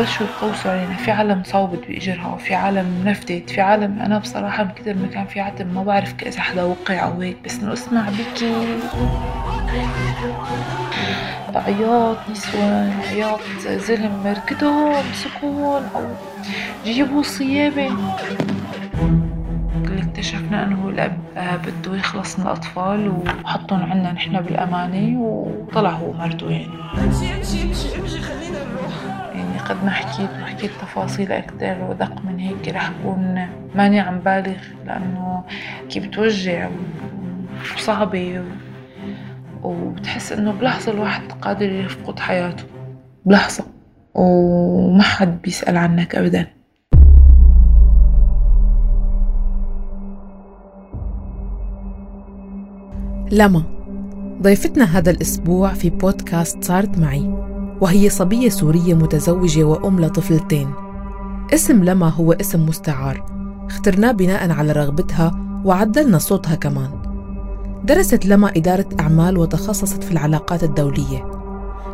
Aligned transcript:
وبلشوا 0.00 0.26
يتقوسوا 0.26 0.70
علينا. 0.70 0.94
في 0.96 1.10
عالم 1.10 1.42
صوبت 1.44 1.80
بإجرها 1.88 2.36
في 2.36 2.54
عالم 2.54 3.02
نفدت 3.04 3.50
في 3.50 3.60
عالم 3.60 3.98
أنا 4.00 4.18
بصراحة 4.18 4.64
من 4.64 4.70
كتر 4.70 4.94
ما 4.94 5.06
كان 5.06 5.26
في 5.26 5.40
عتم 5.40 5.66
ما 5.66 5.82
بعرف 5.84 6.14
إذا 6.26 6.40
حدا 6.40 6.62
وقع 6.62 7.04
أو 7.06 7.20
هيك 7.20 7.36
بس 7.44 7.58
إنه 7.60 7.72
أسمع 7.72 8.08
بكي. 8.08 8.66
عياط 11.54 12.16
نسوان 12.30 12.92
عياط 13.10 13.40
زلم 13.66 14.22
مركدهم 14.24 15.02
سكون 15.12 15.82
أو 15.94 16.04
جيبوا 16.84 17.22
صيابة. 17.22 17.86
اللي 19.74 20.02
اكتشفنا 20.02 20.64
إنه 20.64 20.88
الاب 20.88 21.18
بده 21.66 21.96
يخلص 21.96 22.38
من 22.38 22.44
الأطفال 22.46 23.08
وحطهم 23.44 23.82
عنا 23.82 24.12
نحن 24.12 24.40
بالأمانة 24.40 25.20
وطلع 25.20 25.90
هو 25.90 26.12
مرته 26.12 26.50
يعني 26.50 26.66
امشي 26.98 27.34
امشي 27.34 27.62
امشي 27.62 28.00
امشي 28.00 28.18
قد 29.70 29.84
ما 29.84 29.90
حكيت 29.90 30.30
وحكيت 30.42 30.70
تفاصيل 30.70 31.32
أكثر 31.32 31.84
ودق 31.90 32.24
من 32.24 32.38
هيك 32.38 32.68
رح 32.68 32.90
أكون 32.90 33.48
ماني 33.74 34.00
عم 34.00 34.18
بالغ 34.18 34.56
لأنه 34.86 35.44
كيف 35.90 36.06
بتوجع 36.06 36.68
وصعبة 37.76 38.44
وبتحس 39.62 40.32
إنه 40.32 40.52
بلحظة 40.52 40.92
الواحد 40.92 41.32
قادر 41.32 41.72
يفقد 41.72 42.18
حياته. 42.18 42.64
بلحظة. 43.26 43.64
وما 44.14 45.02
حد 45.02 45.42
بيسأل 45.42 45.76
عنك 45.76 46.14
ابدا. 46.14 46.46
لما 53.32 53.62
ضيفتنا 54.42 54.98
هذا 54.98 55.10
الأسبوع 55.10 55.72
في 55.72 55.90
بودكاست 55.90 56.64
صارت 56.64 56.98
معي. 56.98 57.49
وهي 57.80 58.08
صبية 58.08 58.48
سورية 58.48 58.94
متزوجة 58.94 59.64
وأم 59.64 60.00
لطفلتين. 60.00 60.70
اسم 61.54 61.84
لما 61.84 62.08
هو 62.08 62.32
اسم 62.32 62.66
مستعار. 62.66 63.24
اخترناه 63.66 64.12
بناء 64.12 64.50
على 64.50 64.72
رغبتها 64.72 65.60
وعدلنا 65.64 66.18
صوتها 66.18 66.54
كمان. 66.54 66.90
درست 67.84 68.26
لما 68.26 68.48
إدارة 68.56 68.86
أعمال 69.00 69.38
وتخصصت 69.38 70.04
في 70.04 70.12
العلاقات 70.12 70.64
الدولية. 70.64 71.30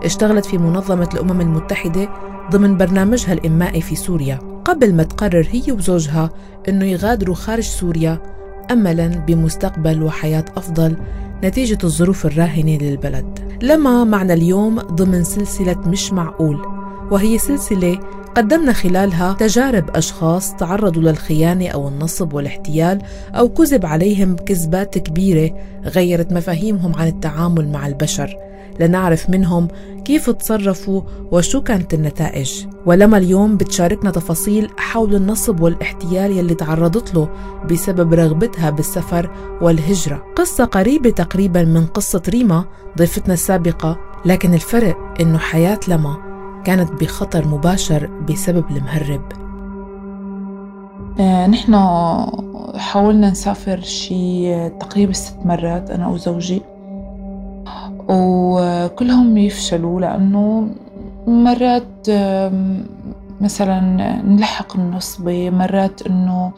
اشتغلت 0.04 0.44
في 0.44 0.58
منظمة 0.58 1.08
الأمم 1.14 1.40
المتحدة 1.40 2.08
ضمن 2.50 2.76
برنامجها 2.76 3.32
الإنمائي 3.32 3.80
في 3.80 3.96
سوريا. 3.96 4.38
قبل 4.64 4.94
ما 4.94 5.02
تقرر 5.02 5.48
هي 5.50 5.72
وزوجها 5.72 6.30
أنه 6.68 6.84
يغادروا 6.84 7.34
خارج 7.34 7.64
سوريا 7.64 8.22
أملا 8.70 9.06
بمستقبل 9.06 10.02
وحياة 10.02 10.44
أفضل 10.56 10.96
نتيجة 11.44 11.78
الظروف 11.84 12.26
الراهنة 12.26 12.78
للبلد. 12.78 13.58
لما 13.62 14.04
معنا 14.04 14.34
اليوم 14.34 14.78
ضمن 14.78 15.24
سلسلة 15.24 15.78
مش 15.86 16.12
معقول 16.12 16.66
وهي 17.10 17.38
سلسلة 17.38 18.00
قدمنا 18.36 18.72
خلالها 18.72 19.32
تجارب 19.32 19.96
أشخاص 19.96 20.54
تعرضوا 20.54 21.02
للخيانة 21.02 21.68
أو 21.68 21.88
النصب 21.88 22.32
والاحتيال 22.32 23.02
أو 23.34 23.48
كذب 23.48 23.86
عليهم 23.86 24.36
كذبات 24.36 24.98
كبيرة 24.98 25.54
غيرت 25.84 26.32
مفاهيمهم 26.32 26.94
عن 26.94 27.06
التعامل 27.06 27.68
مع 27.68 27.86
البشر. 27.86 28.36
لنعرف 28.80 29.30
منهم 29.30 29.68
كيف 30.04 30.30
تصرفوا 30.30 31.02
وشو 31.30 31.62
كانت 31.62 31.94
النتائج. 31.94 32.66
ولما 32.86 33.18
اليوم 33.18 33.56
بتشاركنا 33.56 34.10
تفاصيل 34.10 34.70
حول 34.76 35.14
النصب 35.14 35.60
والاحتيال 35.60 36.38
يلي 36.38 36.54
تعرضت 36.54 37.14
له 37.14 37.28
بسبب 37.70 38.14
رغبتها 38.14 38.70
بالسفر 38.70 39.30
والهجرة. 39.62 40.24
قصة 40.36 40.64
قريبة 40.64 41.10
تقريبا 41.10 41.64
من 41.64 41.86
قصة 41.86 42.22
ريما 42.28 42.64
ضيفتنا 42.98 43.34
السابقة 43.34 43.98
لكن 44.24 44.54
الفرق 44.54 44.96
إنه 45.20 45.38
حياة 45.38 45.80
لما 45.88 46.16
كانت 46.64 46.92
بخطر 46.92 47.46
مباشر 47.48 48.06
بسبب 48.06 48.64
المهرب. 48.70 49.22
آه، 51.20 51.46
نحن 51.46 51.74
حاولنا 52.76 53.30
نسافر 53.30 53.80
شي 53.80 54.68
تقريبا 54.68 55.12
ست 55.12 55.36
مرات 55.44 55.90
أنا 55.90 56.08
وزوجي. 56.08 56.62
وكلهم 58.08 59.38
يفشلوا 59.38 60.00
لأنه 60.00 60.68
مرات 61.26 62.08
مثلا 63.40 63.80
نلحق 64.22 64.76
النصبة 64.76 65.50
مرات 65.50 66.02
إنه 66.02 66.52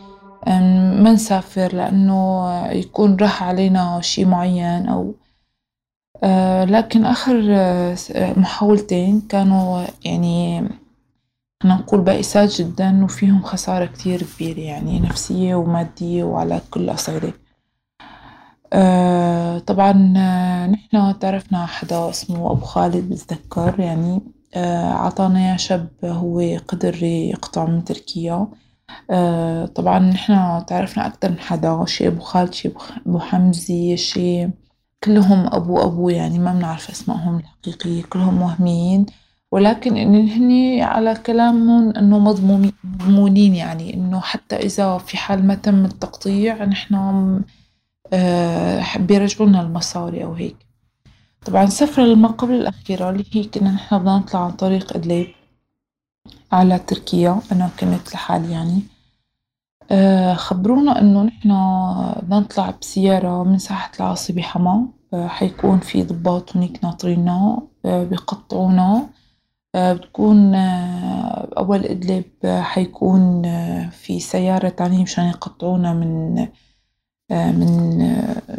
ما 1.03 1.13
نسافر 1.13 1.75
لأنه 1.75 2.49
يكون 2.67 3.17
راح 3.17 3.43
علينا 3.43 4.01
شي 4.01 4.25
معين 4.25 4.89
أو 4.89 5.15
آه، 6.25 6.65
لكن 6.65 7.05
آخر 7.05 7.43
آه، 7.51 7.97
محاولتين 8.37 9.21
كانوا 9.21 9.85
يعني 10.05 10.69
خلينا 11.63 11.79
نقول 11.79 12.01
بائسات 12.01 12.61
جدا 12.61 13.05
وفيهم 13.05 13.43
خسارة 13.43 13.85
كتير 13.87 14.23
كبيرة 14.23 14.61
يعني 14.61 15.01
نفسية 15.01 15.55
ومادية 15.55 16.25
وعلى 16.25 16.61
كل 16.71 16.81
الأصعدة 16.81 17.29
آه، 17.29 17.33
طبعا 19.67 19.93
نحن 20.67 21.19
تعرفنا 21.19 21.67
حدا 21.67 22.11
اسمه 22.11 22.53
أبو 22.53 22.65
خالد 22.65 23.09
بتذكر 23.09 23.81
يعني 23.81 24.21
عطانا 24.95 25.51
يا 25.53 25.57
شاب 25.57 25.89
هو 26.05 26.41
قدر 26.69 27.03
يقطع 27.03 27.65
من 27.65 27.85
تركيا. 27.85 28.47
طبعا 29.75 29.99
نحن 29.99 30.65
تعرفنا 30.67 31.07
أكتر 31.07 31.31
من 31.31 31.39
حدا 31.39 31.85
شي 31.87 32.09
أبو 32.09 32.21
خالد 32.21 32.55
شي 32.55 32.71
أبو 33.07 33.19
حمزة 33.19 33.97
شي 33.97 34.49
كلهم 35.05 35.47
أبو 35.47 35.83
أبو 35.83 36.09
يعني 36.09 36.39
ما 36.39 36.53
بنعرف 36.53 36.91
أسمائهم 36.91 37.37
الحقيقية 37.39 38.03
كلهم 38.03 38.43
وهميين 38.43 39.07
ولكن 39.53 39.97
إن 39.97 40.29
هني 40.29 40.83
على 40.83 41.15
كلامهم 41.15 41.91
إنه 41.97 42.19
مضمونين 42.19 43.55
يعني 43.55 43.95
إنه 43.95 44.21
حتى 44.21 44.57
إذا 44.57 44.99
في 44.99 45.17
حال 45.17 45.47
ما 45.47 45.55
تم 45.55 45.85
التقطيع 45.85 46.65
نحن 46.65 46.95
آه 46.95 47.41
بيرجعوا 48.99 49.49
لنا 49.49 49.61
المصاري 49.63 50.25
أو 50.25 50.33
هيك. 50.35 50.57
طبعا 51.47 51.65
السفرة 51.65 52.05
اللي 52.05 52.29
قبل 52.29 52.55
الأخيرة 52.55 53.11
اللي 53.11 53.25
هي 53.33 53.45
كنا 53.45 53.71
نحن 53.71 53.99
بدنا 53.99 54.19
نطلع 54.19 54.45
عن 54.45 54.51
طريق 54.51 54.97
إدلب 54.97 55.27
على 56.53 56.79
تركيا 56.79 57.41
أنا 57.53 57.71
كنت 57.81 58.15
لحالي 58.15 58.53
يعني. 58.53 58.83
آه، 59.91 60.35
خبرونا 60.35 61.01
إنه 61.01 61.23
نحن 61.23 61.49
بدنا 62.23 62.41
نطلع 62.41 62.71
بسيارة 62.71 63.45
من 63.45 63.59
ساحة 63.59 63.93
العاصي 64.01 64.33
بحما. 64.33 64.89
آه، 65.15 65.27
حيكون 65.27 65.79
في 65.81 66.03
ضباط 66.03 66.57
هنيك 66.57 66.85
ناطرينا 66.85 67.63
آه، 67.85 68.05
بيقطعونا. 68.05 69.09
بتكون 69.77 70.55
أول 70.55 71.85
إدلب 71.85 72.25
حيكون 72.47 73.43
في 73.91 74.21
سيارة 74.21 74.69
تانية 74.69 75.03
مشان 75.03 75.25
يقطعونا 75.25 75.93
من 75.95 76.49
من 77.31 77.99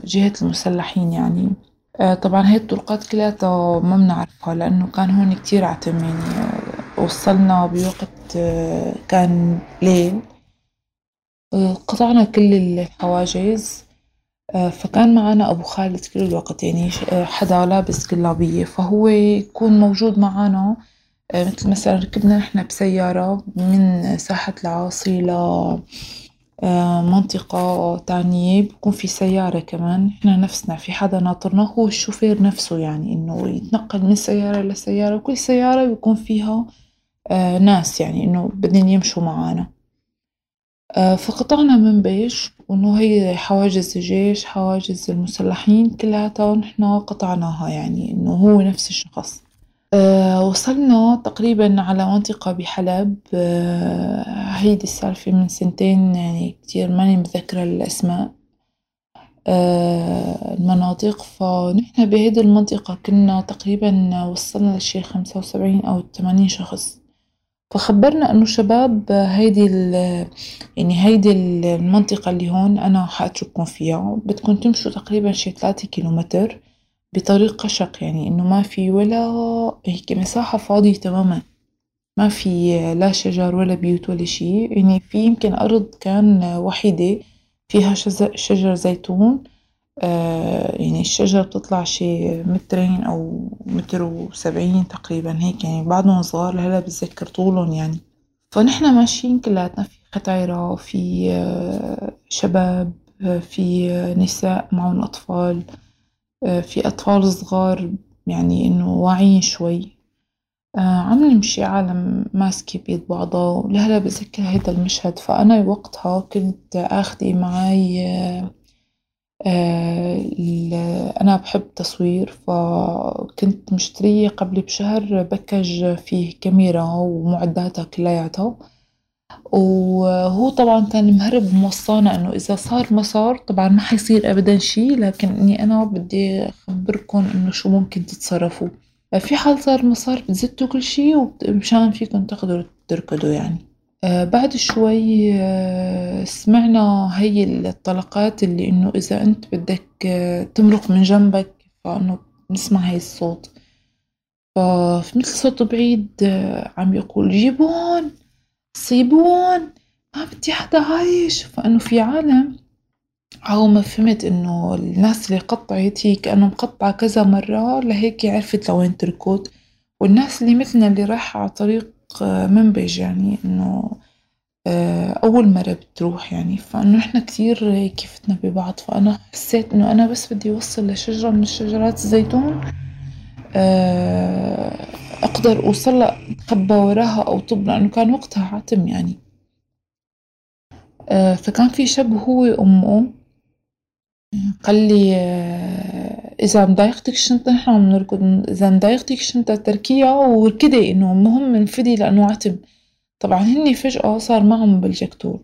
جهة 0.05 0.33
المسلحين 0.41 1.13
يعني. 1.13 1.49
طبعا 2.21 2.41
هاي 2.49 2.55
الطرقات 2.55 3.07
كلها 3.07 3.35
ما 3.79 3.97
بنعرفها 3.97 4.55
لأنه 4.55 4.87
كان 4.87 5.09
هون 5.09 5.33
كتير 5.33 5.65
عتم 5.65 5.97
يعني 6.03 6.49
وصلنا 6.97 7.65
بوقت 7.65 8.37
كان 9.07 9.59
ليل. 9.81 10.19
قطعنا 11.87 12.23
كل 12.23 12.53
الحواجز. 12.53 13.89
آه، 14.55 14.69
فكان 14.69 15.15
معنا 15.15 15.51
أبو 15.51 15.63
خالد 15.63 16.05
كل 16.05 16.19
الوقت 16.19 16.63
يعني 16.63 16.89
آه، 17.11 17.23
حدا 17.25 17.65
لابس 17.65 18.07
قلابية 18.07 18.65
فهو 18.65 19.07
يكون 19.07 19.79
موجود 19.79 20.19
معنا 20.19 20.77
آه، 21.31 21.43
مثل 21.43 21.69
مثلا 21.69 21.95
ركبنا 21.95 22.37
نحن 22.37 22.63
بسيارة 22.67 23.43
من 23.55 24.17
ساحة 24.17 24.53
العاصي 24.63 25.21
ل 25.21 25.29
منطقة 27.01 27.97
تانية 27.97 28.61
بكون 28.61 28.93
في 28.93 29.07
سيارة 29.07 29.59
كمان. 29.59 30.07
نحن 30.07 30.39
نفسنا 30.41 30.75
في 30.75 30.91
حدا 30.91 31.19
ناطرنا 31.19 31.63
هو 31.63 31.87
الشوفير 31.87 32.41
نفسه 32.41 32.77
يعني 32.77 33.13
إنه 33.13 33.49
يتنقل 33.49 34.05
من 34.05 34.15
سيارة 34.15 34.61
لسيارة 34.61 35.17
كل 35.17 35.37
سيارة 35.37 35.85
بيكون 35.85 36.15
فيها 36.15 36.65
ناس 37.59 38.01
يعني 38.01 38.23
إنه 38.23 38.49
بدهم 38.53 38.87
يمشوا 38.87 39.23
معانا. 39.23 39.67
آه، 40.97 41.15
فقطعنا 41.15 41.77
من 41.77 42.01
بيش 42.01 42.53
وإنه 42.67 42.99
هي 42.99 43.35
حواجز 43.37 43.97
الجيش 43.97 44.45
حواجز 44.45 45.11
المسلحين 45.11 45.89
كلّياتها 45.89 46.55
نحنا 46.55 46.99
قطعناها 46.99 47.69
يعني 47.69 48.11
إنه 48.11 48.31
هو 48.31 48.61
نفس 48.61 48.89
الشخص. 48.89 49.43
آه، 49.43 49.48
وصلنا 50.49 51.21
تقريبا 51.25 51.81
على 51.81 52.05
منطقة 52.05 52.51
بحلب. 52.51 53.15
آه، 53.33 54.23
هيدي 54.51 54.83
السالفة 54.83 55.31
من 55.31 55.47
سنتين 55.47 56.15
يعني 56.15 56.57
كتير 56.63 56.91
ماني 56.91 57.17
متذكرة 57.17 57.63
الأسماء 57.63 58.31
المناطق. 60.57 61.21
فنحن 61.21 62.05
بهيدي 62.05 62.41
المنطقة 62.41 62.97
كنا 63.05 63.41
تقريبا 63.41 64.23
وصلنا 64.25 64.77
لشي 64.77 65.01
خمسة 65.01 65.39
وسبعين 65.39 65.85
أو 65.85 66.03
ثمانين 66.13 66.47
شخص. 66.47 66.99
فخبرنا 67.73 68.31
إنه 68.31 68.45
شباب 68.45 69.11
هيدي 69.11 69.65
يعني 70.77 71.05
هيدي 71.05 71.31
المنطقة 71.31 72.29
اللي 72.31 72.49
هون 72.49 72.77
أنا 72.79 73.05
حأترككم 73.05 73.65
فيها. 73.65 74.17
بدكم 74.25 74.55
تمشوا 74.55 74.91
تقريبا 74.91 75.31
شي 75.31 75.51
ثلاثة 75.51 75.87
كيلومتر. 75.87 76.59
بطريق 77.15 77.61
قشق 77.61 78.03
يعني 78.03 78.27
إنه 78.27 78.43
ما 78.47 78.61
في 78.61 78.91
ولا 78.91 79.25
هيك 79.85 80.11
مساحة 80.11 80.57
فاضية 80.57 80.93
تماما. 80.93 81.41
ما 82.17 82.29
في 82.29 82.79
لا 82.95 83.11
شجر 83.11 83.55
ولا 83.55 83.75
بيوت 83.75 84.09
ولا 84.09 84.25
شي 84.25 84.65
يعني 84.65 84.99
في 84.99 85.17
يمكن 85.25 85.53
أرض 85.53 85.85
كان 85.99 86.43
وحيدة 86.43 87.19
فيها 87.69 87.93
شجر 88.35 88.75
زيتون 88.75 89.43
يعني 90.79 91.01
الشجرة 91.01 91.41
بتطلع 91.41 91.83
شي 91.83 92.43
مترين 92.43 93.03
أو 93.03 93.49
متر 93.65 94.03
وسبعين 94.03 94.87
تقريبا 94.87 95.39
هيك 95.43 95.63
يعني 95.63 95.83
بعدهم 95.83 96.21
صغار 96.21 96.55
لهلأ 96.55 96.79
بتذكر 96.79 97.25
طولهم 97.25 97.71
يعني. 97.73 97.97
فنحنا 98.51 98.91
ماشيين 98.91 99.39
كلاتنا 99.39 99.83
في 99.83 99.97
ختايرة 100.11 100.75
في 100.75 101.29
شباب 102.29 102.91
في 103.41 103.89
نساء 104.17 104.67
معهم 104.71 105.01
أطفال. 105.01 105.63
في 106.41 106.87
أطفال 106.87 107.33
صغار 107.33 107.91
يعني 108.27 108.67
إنه 108.67 108.93
واعيين 108.93 109.41
شوي. 109.41 109.97
عم 110.77 111.23
نمشي 111.23 111.63
عالم 111.63 112.25
ماسكة 112.33 112.79
بيد 112.79 113.07
بعضها 113.07 113.65
ولهلا 113.65 113.97
بتذكر 113.99 114.43
هيدا 114.43 114.71
المشهد. 114.71 115.19
فأنا 115.19 115.63
وقتها 115.63 116.19
كنت 116.19 116.75
آخدة 116.75 117.33
معي 117.33 118.09
أنا 121.21 121.35
بحب 121.37 121.61
التصوير. 121.61 122.31
فكنت 122.47 123.73
مشترية 123.73 124.29
قبل 124.29 124.61
بشهر 124.61 125.23
باكج 125.23 125.95
فيه 125.95 126.39
كاميرا 126.41 126.83
ومعداتها 126.93 127.83
كلياتها. 127.83 128.57
وهو 129.51 130.49
طبعا 130.49 130.85
كان 130.85 131.17
مهرب 131.17 131.53
موصانا 131.53 132.15
إنه 132.15 132.29
إذا 132.29 132.55
صار 132.55 132.87
ما 132.93 133.01
صار 133.01 133.37
طبعا 133.37 133.69
ما 133.69 133.81
حيصير 133.81 134.31
ابدا 134.31 134.57
شي 134.57 134.87
لكن 134.87 135.27
إني 135.27 135.63
أنا 135.63 135.83
بدي 135.83 136.43
أخبركم 136.43 137.25
إنه 137.35 137.51
شو 137.51 137.69
ممكن 137.69 138.05
تتصرفوا. 138.05 138.67
في 139.19 139.35
حال 139.35 139.59
صار 139.59 139.85
ما 139.85 139.93
صار 139.93 140.19
بتزتوا 140.21 140.67
كل 140.67 140.83
شي 140.83 141.15
ومشان 141.15 141.91
فيكم 141.91 142.25
تقدروا 142.25 142.63
تركضوا 142.87 143.29
يعني. 143.29 143.57
آه 144.03 144.23
بعد 144.23 144.55
شوي 144.55 145.33
آه 145.33 146.23
سمعنا 146.23 147.09
هي 147.19 147.43
الطلقات 147.43 148.43
اللي 148.43 148.69
إنه 148.69 148.91
إذا 148.95 149.21
أنت 149.21 149.45
بدك 149.55 150.05
آه 150.05 150.43
تمرق 150.43 150.91
من 150.91 151.03
جنبك 151.03 151.53
فإنه 151.83 152.19
نسمع 152.51 152.79
هاي 152.79 152.97
الصوت. 152.97 153.51
فمثل 154.55 155.25
صوت 155.25 155.63
بعيد 155.63 156.07
آه، 156.23 156.71
عم 156.77 156.93
يقول 156.93 157.29
جيبون. 157.29 158.11
صيبون. 158.77 159.59
ما 160.15 160.25
بدي 160.33 160.53
حدا 160.53 160.79
عايش 160.81 161.43
فإنه 161.43 161.79
في 161.79 162.01
عالم. 162.01 162.55
أول 163.49 163.69
ما 163.69 163.81
فهمت 163.81 164.25
إنه 164.25 164.75
الناس 164.75 165.29
اللي 165.31 165.39
قطعت 165.41 166.07
هي 166.07 166.15
كأنه 166.15 166.47
مقطعة 166.47 166.91
كذا 166.91 167.23
مرة 167.23 167.79
لهيك 167.79 168.25
عرفت 168.25 168.69
لوين 168.69 168.97
تركض. 168.97 169.47
والناس 170.01 170.41
اللي 170.41 170.55
مثلنا 170.55 170.87
اللي 170.87 171.03
رايحة 171.03 171.39
على 171.39 171.49
طريق 171.49 171.87
منبج 172.21 172.99
يعني 172.99 173.37
إنه 173.45 173.91
آه، 174.67 175.09
أول 175.23 175.47
مرة 175.47 175.73
بتروح 175.73 176.33
يعني. 176.33 176.57
فإنه 176.57 176.99
إحنا 176.99 177.19
كتير 177.19 177.71
هيك 177.71 177.99
فتنا 177.99 178.37
ببعض. 178.43 178.79
فأنا 178.79 179.19
حسيت 179.33 179.73
إنه 179.73 179.91
أنا 179.91 180.07
بس 180.07 180.33
بدي 180.33 180.49
أوصل 180.51 180.87
لشجرة 180.87 181.29
من 181.29 181.45
شجرات 181.45 181.93
الزيتون 181.93 182.61
آه، 183.55 184.85
أقدر 185.23 185.65
أوصلها 185.65 186.17
أتخبى 186.49 186.73
وراها 186.73 187.21
أو 187.21 187.39
طب 187.39 187.67
لأنه 187.67 187.89
كان 187.89 188.13
وقتها 188.13 188.55
عتم 188.55 188.87
يعني. 188.87 189.15
آه، 191.09 191.35
فكان 191.35 191.69
في 191.69 191.85
شاب 191.85 192.13
هو 192.13 192.41
وأمه. 192.41 193.13
قال 194.63 194.87
لي 194.87 195.15
آه، 195.15 196.35
إذا 196.43 196.65
مضايقتك 196.65 197.13
الشنطة 197.13 197.51
نحن 197.51 197.69
عم 197.71 197.89
نركض. 197.89 198.49
إذا 198.49 198.69
مضايقتك 198.69 199.11
الشنطة 199.11 199.55
تركيها 199.55 200.13
وركضي 200.13 200.91
إنه 200.91 201.11
المهم 201.11 201.55
انفدي 201.55 201.95
لأنه 201.95 202.25
عتم 202.25 202.55
طبعا 203.19 203.39
هني 203.39 203.73
فجأة 203.73 204.17
صار 204.17 204.43
معهم 204.43 204.81
بالجكتور. 204.81 205.39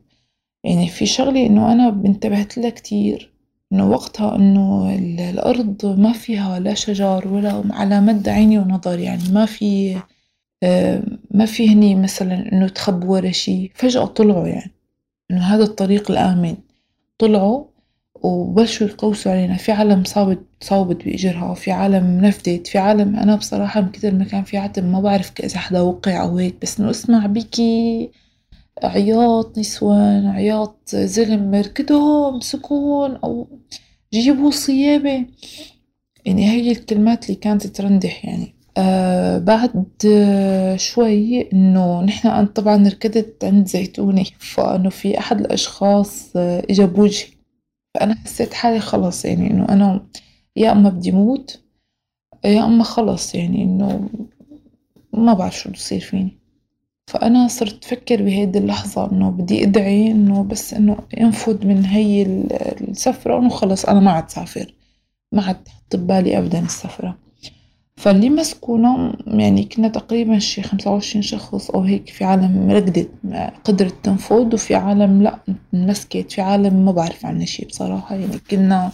يعني 0.64 0.88
في 0.88 1.06
شغلة 1.06 1.46
إنه 1.46 1.72
أنا 1.72 1.90
انتبهت 1.90 2.58
لها 2.58 2.70
كتير. 2.70 3.32
إنه 3.74 3.90
وقتها 3.90 4.36
إنه 4.36 4.96
الأرض 5.30 5.86
ما 6.00 6.12
فيها 6.14 6.60
لا 6.60 6.74
شجر 6.74 7.28
ولا 7.28 7.64
على 7.72 8.02
مد 8.02 8.30
عيني 8.30 8.60
ونظر 8.60 9.00
يعني 9.00 9.24
ما 9.32 9.46
في 9.46 9.96
ما 11.32 11.46
في 11.46 11.70
هني 11.70 11.96
مثلا 11.96 12.52
إنه 12.54 12.68
تخبوا 12.68 13.14
ورا 13.14 13.32
شي. 13.32 13.72
فجأة 13.76 14.06
طلعوا 14.06 14.48
يعني. 14.48 14.72
إنه 15.32 15.42
هذا 15.42 15.64
الطريق 15.64 16.12
الآمن. 16.12 16.56
طلعوا 17.18 17.66
وبلشوا 18.16 18.88
يقوسوا 18.88 19.32
علينا. 19.32 19.58
في 19.58 19.72
عالم 19.72 20.04
صابت 20.04 20.40
صوبت 20.62 21.06
بإجرها. 21.06 21.54
في 21.54 21.72
عالم 21.72 22.26
نفدت. 22.26 22.68
في 22.68 22.78
عالم 22.78 23.16
أنا 23.16 23.36
بصراحة 23.36 23.82
من 23.82 23.90
كتر 23.92 24.14
ما 24.14 24.24
كان 24.24 24.44
في 24.44 24.58
عتم 24.58 24.86
ما 24.92 25.02
بعرف 25.02 25.32
إذا 25.44 25.58
حدا 25.58 25.82
وقع 25.82 26.22
أو 26.24 26.38
هيك. 26.38 26.56
بس 26.62 26.80
إنه 26.80 26.90
اسمع 26.90 27.26
بكي. 27.26 28.12
عياط 28.84 29.58
نسوان. 29.60 30.26
عياط 30.26 30.90
زلم 30.96 31.56
ركضوا 31.56 32.30
امسكون 32.30 33.16
أو 33.16 33.48
جيبوا 34.14 34.52
صيابة. 34.52 35.26
يعني 36.26 36.50
هي 36.50 36.72
الكلمات 36.72 37.26
اللي 37.26 37.36
كانت 37.36 37.68
ترندح 37.68 38.26
يعني. 38.26 38.55
آه 38.78 39.38
بعد 39.38 39.86
شوي 40.76 41.52
إنه 41.54 42.02
نحن 42.02 42.28
أنا 42.28 42.48
طبعا 42.48 42.88
ركضت 42.88 43.44
عند 43.46 43.68
زيتونة 43.68 44.24
فإنه 44.40 44.90
في 44.90 45.20
أحد 45.20 45.40
الأشخاص 45.42 46.36
آه 46.36 46.64
إجا 46.70 46.86
بوجهي 46.86 47.28
فأنا 47.96 48.16
حسيت 48.16 48.54
حالي 48.54 48.80
خلص 48.80 49.26
يعني 49.26 49.52
إنه 49.52 49.70
أنا 49.70 50.08
يا 50.56 50.72
أما 50.72 50.90
بدي 50.90 51.12
موت 51.12 51.62
يا 52.46 52.66
أما 52.66 52.84
خلص 52.84 53.36
يعني 53.36 53.64
إنه 53.64 54.10
ما 55.14 55.34
بعرف 55.34 55.60
شو 55.60 55.70
بصير 55.72 56.00
فيني. 56.00 56.38
فأنا 57.08 57.48
صرت 57.48 57.86
أفكر 57.86 58.24
بهيدي 58.24 58.60
اللحظة 58.60 59.12
إنه 59.12 59.30
بدي 59.32 59.64
أدعي 59.64 60.12
إنه 60.12 60.44
بس 60.44 60.74
إنه 60.74 60.98
انفد 61.22 61.66
من 61.66 61.86
هي 61.86 62.22
السفرة 62.82 63.36
وإنه 63.36 63.50
خلص 63.50 63.86
أنا 63.86 64.00
ما 64.00 64.12
عاد 64.12 64.30
سافر 64.30 64.74
ما 65.32 65.44
عاد 65.44 65.64
تحط 65.64 65.96
ببالي 65.96 66.38
أبدا 66.38 66.60
السفرة. 66.60 67.18
فاللي 67.98 68.30
مسكونا 68.30 69.18
يعني 69.28 69.64
كنا 69.64 69.88
تقريبا 69.88 70.40
شي 70.40 70.62
خمسة 70.62 70.92
وعشرين 70.92 71.22
شخص 71.22 71.72
أو 71.72 71.82
هيك 71.82 72.10
في 72.10 72.24
عالم 72.26 72.72
ركضت 72.72 73.10
قدرت 73.64 73.96
تنفض 74.04 74.54
وفي 74.54 74.76
عالم 74.76 75.24
لأ 75.24 75.40
مسكت 75.74 76.32
في 76.32 76.42
عالم 76.42 76.86
ما 76.86 76.92
بعرف 76.92 77.26
عنها 77.26 77.46
شي 77.46 77.66
بصراحة. 77.66 78.16
يعني 78.16 78.38
كنا 78.52 78.92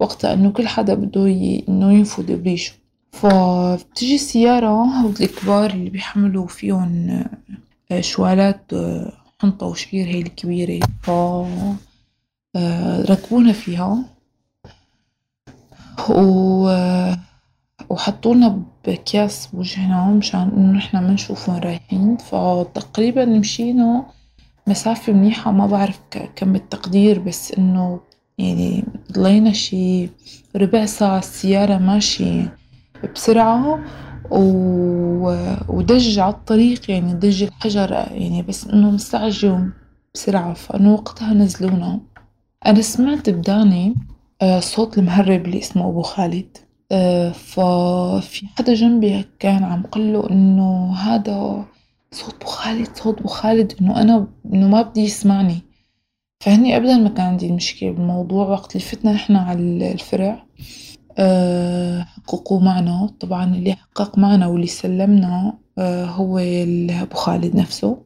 وقتها 0.00 0.32
إنه 0.32 0.50
كل 0.50 0.68
حدا 0.68 0.94
بده 0.94 1.26
إنه 1.68 1.92
ينفض 1.92 2.32
بريشه 2.32 2.72
فبتجي 3.12 4.14
السيارة 4.14 4.66
هود 4.84 5.22
الكبار 5.22 5.70
اللي 5.70 5.90
بيحملوا 5.90 6.46
فيهم 6.46 7.24
آه، 7.90 8.00
شوالات 8.00 8.72
آه، 8.72 9.12
حنطة 9.38 9.66
وشعير 9.66 10.06
هي 10.06 10.20
الكبيرة. 10.20 10.86
ف 11.02 11.10
آه، 12.56 13.02
ركبونا 13.02 13.52
فيها. 13.52 14.04
و 16.10 16.68
وحطونا 17.90 18.62
بأكياس 18.86 19.46
بوجهنا 19.46 20.06
مشان 20.06 20.50
إنه 20.56 20.72
نحنا 20.72 21.00
ما 21.00 21.10
نشوف 21.10 21.48
وين 21.48 21.58
رايحين. 21.58 22.16
فتقريبا 22.16 23.24
مشينا 23.24 24.06
مسافة 24.66 25.12
منيحة 25.12 25.52
ما 25.52 25.66
بعرف 25.66 26.00
كم 26.36 26.54
التقدير 26.54 27.18
بس 27.18 27.52
إنه 27.52 28.00
يعني 28.38 28.84
ضلينا 29.12 29.52
شي 29.52 30.08
ربع 30.56 30.84
ساعة 30.86 31.18
السيارة 31.18 31.78
ماشية 31.78 32.56
بسرعة. 33.14 33.84
ودج 35.68 36.18
على 36.18 36.34
الطريق 36.34 36.90
يعني 36.90 37.14
دج 37.14 37.42
الحجر 37.42 37.90
يعني 37.92 38.42
بس 38.42 38.66
إنه 38.66 38.90
مستعجلوا 38.90 39.58
بسرعة. 40.14 40.54
فإنه 40.54 40.92
وقتها 40.92 41.34
نزلونا. 41.34 42.00
أنا 42.66 42.82
سمعت 42.82 43.30
بداني 43.30 43.94
آه، 44.42 44.60
صوت 44.60 44.98
المهرب 44.98 45.44
اللي 45.46 45.58
اسمه 45.58 45.88
أبو 45.88 46.02
خالد. 46.02 46.56
ففي 47.34 48.46
حدا 48.58 48.74
جنبي 48.74 49.24
كان 49.38 49.64
عم 49.64 49.82
قله 49.82 50.30
إنه 50.30 50.94
هذا 50.94 51.64
صوت 52.12 52.44
خالد 52.44 52.96
صوت 52.96 53.26
خالد 53.26 53.74
إنه 53.80 54.00
أنا 54.00 54.26
إنه 54.52 54.68
ما 54.68 54.82
بدي 54.82 55.00
يسمعني. 55.00 55.62
فهني 56.40 56.76
أبدا 56.76 56.96
ما 56.96 57.08
كان 57.08 57.26
عندي 57.26 57.52
مشكلة 57.52 57.90
بالموضوع. 57.90 58.48
وقت 58.48 58.76
اللي 58.76 58.86
فتنا 58.86 59.12
نحنا 59.12 59.38
على 59.38 59.92
الفرع 59.92 60.46
آه، 61.18 62.02
حققوا 62.02 62.60
معنا. 62.60 63.10
طبعا 63.20 63.54
اللي 63.54 63.72
حقق 63.72 64.18
معنا 64.18 64.46
واللي 64.46 64.66
سلمنا 64.66 65.58
آه، 65.78 66.04
هو 66.04 66.38
أبو 66.90 67.14
خالد 67.14 67.56
نفسه. 67.56 67.98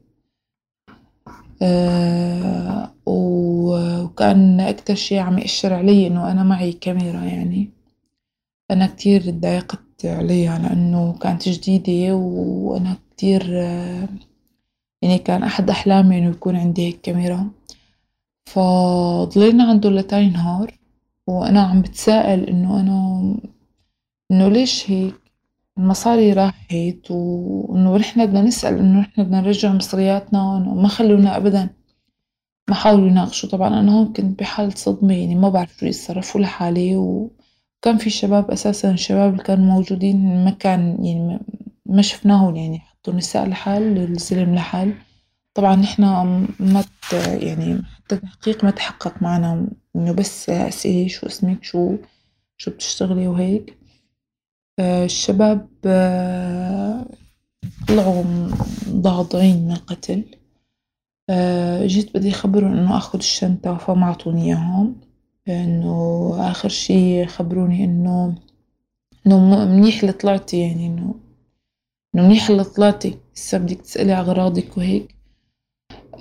آه، 1.63 2.91
وكان 3.07 4.61
أكتر 4.61 4.95
شي 4.95 5.19
عم 5.19 5.39
يأشر 5.39 5.75
علي 5.75 6.07
إنه 6.07 6.31
أنا 6.33 6.43
معي 6.43 6.73
كاميرا 6.73 7.21
يعني. 7.25 7.78
أنا 8.71 8.87
كتير 8.87 9.29
اتضايقت 9.29 9.81
عليها 10.05 10.59
لأنه 10.59 11.13
كانت 11.13 11.49
جديدة 11.49 12.15
وأنا 12.17 12.97
كتير 13.11 13.53
يعني 15.03 15.19
كان 15.19 15.43
أحد 15.43 15.71
أحلامي 15.71 16.19
إنه 16.19 16.31
يكون 16.31 16.57
عندي 16.57 16.87
هيك 16.87 17.01
كاميرا. 17.01 17.51
فضلينا 18.47 19.65
عنده 19.65 19.91
لتاني 19.91 20.31
نهار 20.31 20.79
وأنا 21.27 21.63
عم 21.63 21.83
بتساءل 21.83 22.45
إنه 22.49 22.81
أنا 22.81 23.37
إنه 24.31 24.49
ليش 24.49 24.91
هيك؟ 24.91 25.15
المصاري 25.79 26.33
راحت 26.33 27.11
وإنه 27.11 27.97
نحن 27.97 28.27
بدنا 28.27 28.43
نسأل 28.43 28.79
إنه 28.79 29.01
نحن 29.01 29.23
بدنا 29.25 29.41
نرجع 29.41 29.73
مصرياتنا 29.73 30.57
إنه 30.59 30.75
ما 30.75 30.89
خلونا 30.89 31.37
أبدا 31.37 31.71
ما 32.69 32.75
حاولوا 32.75 33.09
يناقشوا. 33.09 33.49
طبعا 33.49 33.81
أنا 33.81 33.93
هون 33.93 34.13
كنت 34.13 34.39
بحالة 34.41 34.71
صدمة 34.75 35.15
يعني 35.15 35.35
ما 35.35 35.49
بعرف 35.49 35.77
شو 35.79 35.87
يتصرفوا 35.87 36.41
لحالي 36.41 36.97
وكان 37.79 37.99
في 37.99 38.11
شباب 38.11 38.51
أساسا 38.51 38.91
الشباب 38.91 39.33
اللي 39.33 39.43
كانوا 39.45 39.65
موجودين 39.75 40.45
ما 40.45 40.51
كان 40.51 41.05
يعني 41.05 41.41
ما 41.87 42.03
شفناهم 42.03 42.57
يعني 42.57 42.79
حطوا 42.81 43.13
النساء 43.13 43.49
لحال 43.49 43.99
الزلم 43.99 44.55
لحال. 44.55 44.95
طبعا 45.55 45.77
نحن 45.77 46.03
ما 46.61 46.85
يعني 47.43 47.83
حتى 47.83 48.17
تحقيق 48.17 48.65
ما 48.65 48.71
تحقق 48.71 49.23
معنا 49.23 49.69
إنه 49.97 50.13
بس 50.13 50.51
أسئلة 50.51 51.09
شو 51.09 51.27
اسمك 51.27 51.65
شو 51.65 51.97
شو 52.57 52.71
بتشتغلي 52.71 53.29
وهيك 53.29 53.79
الشباب 54.81 55.69
طلعوا 57.89 58.25
ضاضعين 58.89 59.65
من 59.65 59.73
القتل 59.73 60.25
جيت 61.87 62.17
بدي 62.17 62.31
أخبرهم 62.31 62.73
إنه 62.73 62.97
آخد 62.97 63.19
الشنطة 63.19 63.77
فما 63.77 64.07
عطوني 64.07 64.43
إياهم. 64.45 65.01
إنه 65.51 66.35
آخر 66.51 66.69
شي 66.69 67.27
خبروني 67.27 67.85
إنه 67.85 68.35
إنه 69.27 69.65
منيح 69.65 70.01
اللي 70.01 70.13
طلعتي 70.13 70.59
يعني 70.61 70.87
إنه 70.87 71.15
إنه 72.15 72.23
منيح 72.29 72.51
اللي 72.51 72.65
طلعتي 72.65 73.17
هسا 73.37 73.59
بدك 73.59 73.81
تسألي 73.81 74.13
أغراضك 74.15 74.79
وهيك. 74.79 75.15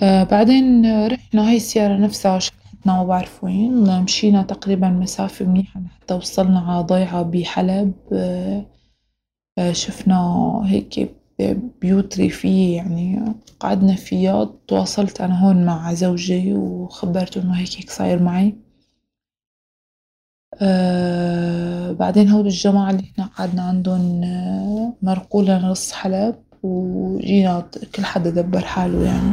آه 0.02 0.24
بعدين 0.24 0.86
رحنا 1.08 1.50
هاي 1.50 1.56
السيارة 1.56 1.98
نفسها 1.98 2.40
شلحتنا 2.40 3.04
بعرف 3.04 3.44
وين 3.44 4.02
مشينا 4.04 4.42
تقريبا 4.44 4.90
مسافة 4.90 5.46
منيحة 5.46 5.80
لحتى 5.80 6.14
وصلنا 6.14 6.60
على 6.60 6.84
ضيعة 6.84 7.22
بحلب. 7.24 7.94
آه 8.14 8.66
آه 9.58 9.72
شفنا 9.72 10.18
هيك 10.66 11.12
بيوت 11.82 12.18
ريفية 12.18 12.76
يعني 12.76 13.22
قعدنا 13.60 13.96
فيها. 13.96 14.50
تواصلت 14.68 15.22
أنا 15.22 15.46
هون 15.48 15.66
مع 15.66 15.94
زوجي 15.94 16.54
وخبرته 16.54 17.42
إنه 17.42 17.54
هيك 17.54 17.78
هيك 17.78 17.90
صاير 17.90 18.24
معي. 18.24 18.56
بعدين 22.00 22.30
هول 22.30 22.46
الجماعة 22.46 22.90
اللي 22.90 23.04
إحنا 23.14 23.30
قعدنا 23.38 23.62
عندهم 23.62 24.24
آه 24.24 24.94
مرقوا 25.02 25.44
لنا 25.44 25.68
نص 25.68 25.92
حلب 25.92 26.36
وجينا 26.64 27.66
كل 27.96 28.06
حدا 28.06 28.30
دبر 28.30 28.62
حاله 28.62 29.06
يعني. 29.06 29.32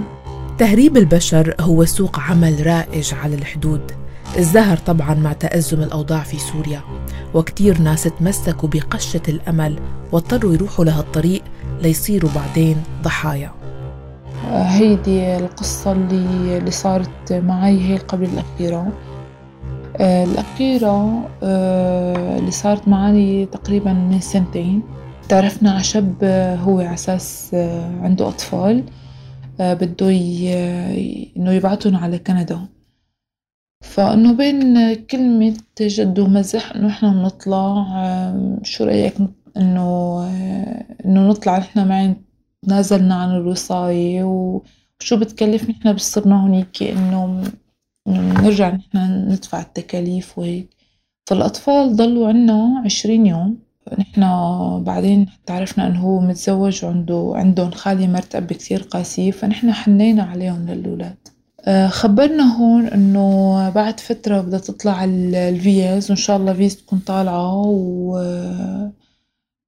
تهريب 0.58 0.96
البشر 0.96 1.54
هو 1.60 1.84
سوق 1.84 2.18
عمل 2.18 2.66
رائج 2.66 3.14
على 3.14 3.34
الحدود. 3.34 3.80
ازدهر 4.38 4.76
طبعا 4.76 5.14
مع 5.14 5.32
تأزم 5.32 5.82
الأوضاع 5.82 6.22
في 6.22 6.38
سوريا 6.38 6.80
وكتير 7.34 7.80
ناس 7.80 8.02
تمسكوا 8.02 8.68
بقشة 8.68 9.22
الأمل 9.28 9.78
واضطروا 10.12 10.54
يروحوا 10.54 10.84
لهالطريق 10.84 11.42
ليصيروا 11.82 12.30
بعدين 12.34 12.76
ضحايا. 13.02 13.50
هيدي 14.52 15.36
القصة 15.36 15.92
اللي, 15.92 16.58
اللي 16.58 16.70
صارت 16.70 17.32
معي 17.32 17.80
هي 17.80 17.96
قبل 17.96 18.24
الأخيرة. 18.24 18.92
الأخيرة 20.00 21.28
اللي 22.38 22.50
صارت 22.50 22.88
معي 22.88 23.46
تقريبا 23.46 23.92
من 23.92 24.20
سنتين. 24.20 24.82
تعرفنا 25.28 25.70
على 25.70 25.82
شاب 25.82 26.24
هو 26.64 26.80
على 26.80 26.94
أساس 26.94 27.54
عنده 28.02 28.28
أطفال 28.28 28.84
بده 29.58 30.10
إنه 31.36 31.52
يبعتهم 31.52 31.96
على 31.96 32.18
كندا. 32.18 32.60
فإنه 33.84 34.32
بين 34.32 34.94
كلمة 34.94 35.56
جد 35.80 36.18
ومزح 36.18 36.72
إنه 36.76 36.88
إحنا 36.88 37.12
بنطلع 37.12 37.86
شو 38.62 38.84
رأيك 38.84 39.14
إنه 39.56 40.20
إنه 41.04 41.28
نطلع؟ 41.28 41.58
نحن 41.58 41.88
معي 41.88 42.14
تنازلنا 42.62 43.14
عن 43.14 43.30
الوصاية 43.30 44.24
وشو 44.24 45.16
بتكلف 45.16 45.70
نحن 45.70 45.92
بصرنا 45.92 46.42
هونيك 46.42 46.82
إنه 46.82 47.42
نرجع 48.08 48.70
نحن 48.70 48.98
ندفع 49.28 49.60
التكاليف 49.60 50.38
وهيك. 50.38 50.68
فالأطفال 51.26 51.96
ضلوا 51.96 52.28
عنا 52.28 52.82
عشرين 52.84 53.26
يوم. 53.26 53.58
نحن 53.98 54.20
بعدين 54.84 55.26
تعرفنا 55.46 55.86
إنه 55.86 56.00
هو 56.00 56.20
متزوج 56.20 56.84
وعنده 56.84 57.32
عندهم 57.34 57.70
خالي 57.70 58.08
مرتب 58.08 58.52
كتير 58.52 58.82
قاسية 58.82 59.30
فنحن 59.30 59.72
حنينا 59.72 60.22
عليهم 60.22 60.66
للولاد 60.66 61.16
خبرنا 61.88 62.56
هون 62.56 62.86
إنه 62.86 63.70
بعد 63.70 64.00
فترة 64.00 64.40
بدها 64.40 64.58
تطلع 64.58 65.04
الفيز 65.04 66.10
وإن 66.10 66.16
شاء 66.16 66.36
الله 66.36 66.52
فيز 66.52 66.76
تكون 66.76 66.98
طالعة 66.98 67.56
و 67.66 68.18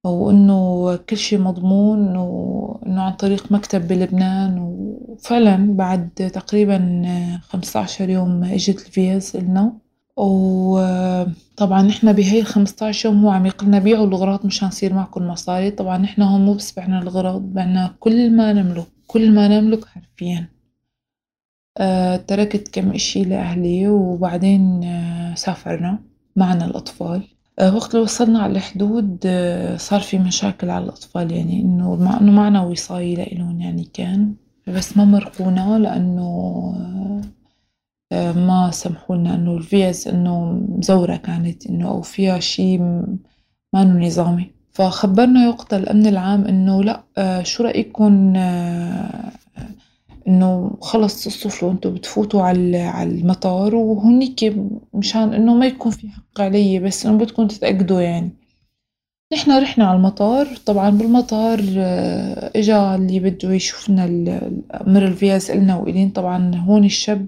وإنه 0.09 0.95
كل 0.95 1.17
شي 1.17 1.37
مضمون 1.37 2.15
وإنه 2.17 3.01
عن 3.01 3.13
طريق 3.13 3.51
مكتب 3.51 3.87
بلبنان 3.87 4.59
وفعلا 4.59 5.73
بعد 5.75 6.09
تقريبا 6.33 7.01
خمسة 7.41 7.79
عشر 7.79 8.09
يوم 8.09 8.43
إجت 8.43 8.87
الفيز 8.87 9.35
إلنا. 9.35 9.73
وطبعا 10.17 11.81
نحن 11.81 12.13
بهي 12.13 12.39
الخمسطعش 12.39 13.05
يوم 13.05 13.25
هو 13.25 13.29
عم 13.29 13.45
يقلنا 13.45 13.79
بيعوا 13.79 14.07
الأغراض 14.07 14.45
مشان 14.45 14.67
يصير 14.67 14.93
معكم 14.93 15.27
مصاري. 15.27 15.71
طبعا 15.71 15.97
نحن 15.97 16.21
هون 16.21 16.45
مو 16.45 16.53
بس 16.53 16.75
بعنا 16.77 17.01
الأغراض 17.01 17.41
بعنا 17.41 17.95
كل 17.99 18.31
ما 18.31 18.53
نملك 18.53 18.87
كل 19.07 19.31
ما 19.31 19.47
نملك 19.47 19.85
حرفيا. 19.85 20.49
آه 21.77 22.15
تركت 22.17 22.67
كم 22.67 22.91
إشي 22.91 23.23
لأهلي 23.23 23.87
وبعدين 23.87 24.83
آه 24.83 25.35
سافرنا 25.35 25.99
معنا 26.35 26.65
الأطفال. 26.65 27.36
وقت 27.61 27.91
اللي 27.95 28.03
وصلنا 28.03 28.39
على 28.39 28.53
الحدود 28.53 29.19
آه 29.25 29.77
صار 29.77 29.99
في 30.01 30.19
مشاكل 30.19 30.69
على 30.69 30.83
الأطفال 30.85 31.31
يعني 31.31 31.61
إنه 31.61 31.95
مع 31.95 32.19
إنه 32.21 32.31
معنا 32.31 32.61
وصاية 32.61 33.15
لإلهم 33.15 33.61
يعني 33.61 33.83
كان. 33.93 34.35
بس 34.67 34.97
ما 34.97 35.05
مرقونا 35.05 35.79
لأنه 35.79 36.73
ما 38.35 38.69
سمحوا 38.73 39.15
لنا 39.15 39.35
إنه 39.35 39.57
الفيز 39.57 40.07
إنه 40.07 40.51
مزورة 40.69 41.15
كانت 41.15 41.67
إنه 41.67 41.87
أو 41.87 42.01
فيها 42.01 42.39
شي 42.39 42.77
مانو 43.73 43.99
نظامي. 43.99 44.51
فخبرنا 44.71 45.49
وقتها 45.49 45.77
الأمن 45.77 46.07
العام 46.07 46.45
إنه 46.45 46.83
لأ 46.83 47.03
شو 47.43 47.63
رأيكم 47.63 48.33
إنه 50.27 50.77
خلص 50.81 51.27
اصطفلوا 51.27 51.71
أنتوا 51.71 51.91
بتفوتوا 51.91 52.41
على 52.41 52.77
على 52.81 53.09
المطار 53.09 53.75
وهونيك 53.75 54.55
مشان 54.93 55.33
إنه 55.33 55.53
ما 55.53 55.65
يكون 55.65 55.91
في 55.91 56.09
حق 56.09 56.41
علي 56.41 56.79
بس 56.79 57.05
إنه 57.05 57.17
بدكم 57.17 57.47
تتأكدوا 57.47 58.01
يعني 58.01 58.29
نحنا 59.33 59.59
رحنا 59.59 59.85
على 59.87 59.97
المطار 59.97 60.47
طبعا 60.65 60.89
بالمطار 60.89 61.59
إجا 62.55 62.95
اللي 62.95 63.19
بده 63.19 63.53
يشوفنا 63.53 64.05
أمر 64.87 65.05
الفيز 65.05 65.51
إلنا 65.51 65.75
وإلين 65.77 66.09
طبعا 66.09 66.55
هون 66.55 66.85
الشاب 66.85 67.25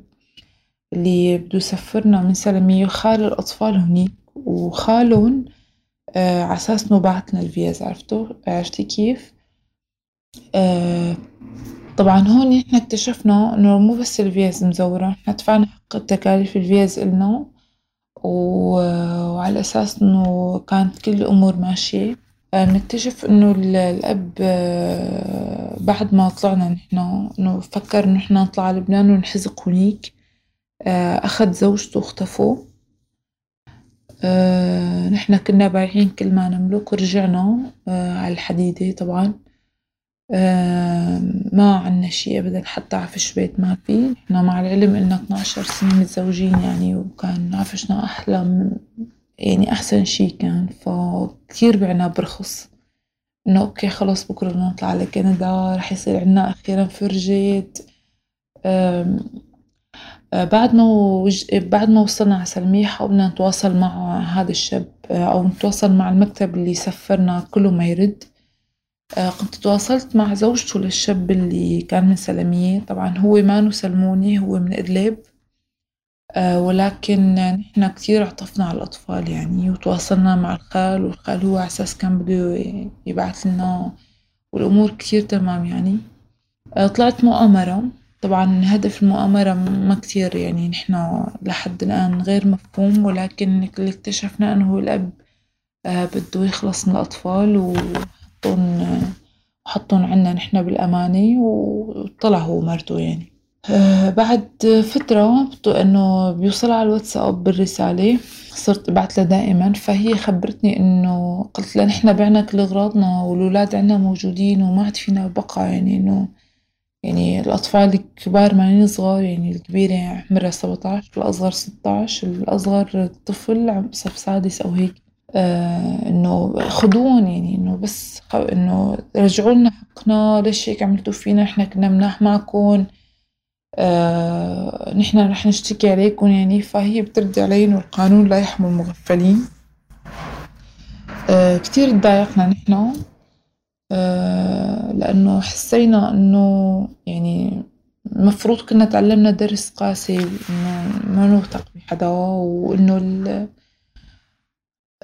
اللي 0.94 1.38
بده 1.38 1.58
يسفرنا 1.58 2.22
من 2.22 2.34
سلمية 2.34 2.86
خال 2.86 3.24
الأطفال 3.24 3.76
هنيك 3.78 4.12
وخالهم 4.36 5.46
آه 6.16 6.44
عساس 6.44 6.92
إنه 6.92 7.00
بعتنا 7.00 7.40
الفيز 7.42 7.82
عرفتوا 7.82 8.28
عرفتي 8.48 8.84
كيف؟ 8.84 9.34
آه 10.56 11.16
طبعا 12.00 12.28
هون 12.28 12.50
نحن 12.50 12.76
اكتشفنا 12.76 13.56
إنه 13.56 13.78
مو 13.80 13.96
بس 13.96 14.20
الفيز 14.20 14.64
مزورة 14.64 15.08
نحن 15.08 15.36
دفعنا 15.36 15.66
حق 15.66 15.98
تكاليف 16.06 16.58
الفيز 16.58 17.00
إلنا 17.00 17.46
وعلى 18.24 19.60
أساس 19.60 20.02
إنه 20.02 20.60
كانت 20.68 20.98
كل 21.00 21.12
الأمور 21.14 21.56
ماشية. 21.56 22.16
بنكتشف 22.54 23.26
إنه 23.26 23.52
الأب 23.58 24.32
بعد 25.82 26.16
ما 26.16 26.30
طلعنا 26.30 26.70
نحن 26.70 27.30
إنه 27.40 27.60
فكر 27.60 28.04
إنه 28.04 28.14
نحن 28.14 28.34
نطلع 28.34 28.64
على 28.64 28.80
لبنان 28.80 29.12
ونحزق 29.12 29.64
هونيك 29.68 30.14
أخد 31.28 31.52
زوجته 31.52 32.00
واختفوا. 32.00 32.58
نحن 35.12 35.38
كنا 35.38 35.68
بايعين 35.68 36.10
كل 36.10 36.32
ما 36.32 36.50
نملك 36.50 36.94
ورجعنا 36.94 37.72
على 37.88 38.34
الحديدة 38.34 38.92
طبعا. 38.92 39.34
ما 41.54 41.76
عنا 41.86 42.10
شي 42.10 42.40
أبدا 42.40 42.62
حتى 42.66 42.96
عفش 42.96 43.34
بيت 43.34 43.60
ما 43.60 43.78
في. 43.86 44.10
نحنا 44.10 44.42
مع 44.42 44.62
العلم 44.62 44.96
إننا 44.96 45.16
12 45.16 45.64
سنة 45.64 45.96
متزوجين 46.00 46.60
يعني 46.60 46.96
وكان 46.96 47.56
عفشنا 47.56 48.04
أحلى 48.04 48.44
من 48.44 48.72
يعني 49.38 49.72
أحسن 49.72 50.06
شي 50.06 50.30
كان. 50.30 50.68
فكتير 50.68 51.78
بعنا 51.78 52.08
برخص. 52.08 52.70
إنه 53.48 53.62
أوكي 53.62 53.90
خلص 53.90 54.32
بكرة 54.32 54.50
بدنا 54.50 54.70
نطلع 54.70 54.88
على 54.88 55.06
كندا 55.06 55.76
رح 55.76 55.92
يصير 55.92 56.20
عنا 56.20 56.50
أخيرا 56.50 56.86
فرجة 56.86 57.68
بعد 60.34 60.76
ما 60.76 60.84
وج... 60.84 61.46
بعد 61.56 61.90
ما 61.90 62.02
وصلنا 62.02 62.36
على 62.36 62.46
سلمية 62.46 62.86
حاولنا 62.86 63.28
نتواصل 63.28 63.78
مع 63.78 64.20
هذا 64.20 64.52
الشاب 64.52 64.88
أو 65.12 65.48
نتواصل 65.48 65.94
مع 65.94 66.10
المكتب 66.10 66.56
اللي 66.56 66.74
سفرنا 66.74 67.48
كله 67.52 67.72
ما 67.72 67.86
يرد. 67.88 68.24
كنت 69.16 69.56
تواصلت 69.56 70.16
مع 70.16 70.34
زوجته 70.34 70.80
للشاب 70.80 71.32
اللي 71.32 71.82
كان 71.82 72.08
من 72.10 72.16
سلمية. 72.16 72.80
طبعا 72.80 73.18
هو 73.18 73.42
مانو 73.42 73.72
سلموني 73.72 74.40
هو 74.40 74.60
من 74.60 74.74
إدلب. 74.74 75.18
آه، 76.36 76.62
ولكن 76.62 77.36
نحن 77.36 77.88
كثير 77.88 78.24
عطفنا 78.24 78.66
على 78.66 78.78
الأطفال 78.78 79.30
يعني 79.30 79.70
وتواصلنا 79.72 80.36
مع 80.36 80.56
الخال 80.56 81.06
والخال 81.06 81.46
هو 81.46 81.58
على 81.58 81.68
أساس 81.68 81.98
كان 81.98 82.18
بده 82.18 82.58
يبعث 83.06 83.48
لنا 83.48 83.92
والأمور 84.54 84.92
كثير 84.92 85.22
تمام 85.22 85.66
يعني. 85.66 85.98
آه، 86.78 86.88
طلعت 86.88 87.24
مؤامرة. 87.24 87.84
طبعا 88.22 88.62
هدف 88.66 89.04
المؤامرة 89.04 89.54
ما 89.54 89.96
كثير 89.96 90.36
يعني 90.36 90.70
نحن 90.70 91.24
لحد 91.42 91.84
الآن 91.84 92.22
غير 92.22 92.48
مفهوم 92.48 93.06
ولكن 93.06 93.70
اللي 93.80 93.90
اكتشفناه 93.90 94.54
إنه 94.54 94.74
هو 94.74 94.80
الأب 94.80 95.10
آه، 95.86 96.06
بده 96.06 96.46
يخلص 96.46 96.88
من 96.88 96.96
الأطفال 96.96 97.58
وحطهم 98.46 99.02
وحطهم 99.66 100.06
عنا 100.06 100.34
نحن 100.34 100.64
بالأمانة 100.64 101.42
وطلع 101.42 102.38
هو 102.38 102.58
ومرته 102.60 103.00
يعني. 103.00 103.32
آه، 103.70 104.10
بعد 104.10 104.50
فترة 104.94 105.48
إنه 105.68 106.32
بيوصلها 106.32 106.76
على 106.76 106.88
الواتساب 106.90 107.44
بالرسالة 107.44 108.18
صرت 108.50 108.90
ابعت 108.90 109.18
لها 109.18 109.26
دائما 109.26 109.74
فهي 109.74 110.16
خبرتني 110.16 110.78
إنه 110.80 111.44
قلت 111.54 111.76
لها 111.76 111.86
نحن 111.86 112.14
بعنا 112.14 112.42
كل 112.42 112.60
أغراضنا 112.60 113.22
والأولاد 113.24 113.76
عنا 113.76 113.98
موجودين 113.98 114.62
وما 114.62 114.84
عاد 114.84 114.96
فينا 114.98 115.28
بقى 115.28 115.72
يعني 115.74 115.98
إنه 115.98 116.28
يعني 117.04 117.40
الأطفال 117.40 117.94
الكبار 117.94 118.56
مانين 118.56 118.88
صغار 118.88 119.24
يعني 119.24 119.52
الكبيرة 119.52 120.24
عمرها 120.32 120.50
سبعتاش 120.52 121.12
والأصغر 121.18 121.52
ستاش 121.52 122.24
الأصغر 122.24 123.10
طفل 123.26 123.90
صف 123.92 124.18
سادس 124.18 124.62
أو 124.62 124.72
هيك. 124.72 125.09
آه 125.36 126.10
إنه 126.10 126.60
خدون 126.70 127.28
يعني 127.28 127.56
إنه 127.56 127.78
بس 127.78 128.22
إنه 128.34 128.98
رجعوا 129.16 129.54
لنا 129.54 129.72
حقنا 129.72 130.42
ليش 130.42 130.70
هيك 130.70 130.84
عملتوا 130.84 131.14
فينا؟ 131.14 131.44
إحنا 131.44 131.66
كنا 131.66 131.90
مناح 131.90 132.22
معكم 132.22 132.86
آه 133.76 134.94
رح 135.16 135.46
نشتكي 135.46 135.90
عليكم 135.92 136.28
يعني 136.28 136.62
فهي 136.62 137.02
بترد 137.02 137.40
علي 137.40 137.66
إنه 137.66 137.78
القانون 137.78 138.28
لا 138.28 138.40
يحمي 138.40 138.68
المغفلين. 138.68 139.46
آه 141.30 141.58
كتير 141.58 141.90
تضايقنا 141.92 142.48
نحن 142.48 142.94
آه 143.92 144.92
لأنه 144.92 145.42
حسينا 145.42 146.12
إنه 146.12 146.88
يعني 147.06 147.64
المفروض 148.16 148.62
كنا 148.62 148.86
تعلمنا 148.86 149.32
درس 149.32 149.70
قاسي 149.70 150.18
إنه 150.18 150.92
ما 151.08 151.28
نوثق 151.28 151.66
بحدا 151.76 152.08
وإنه 152.08 152.98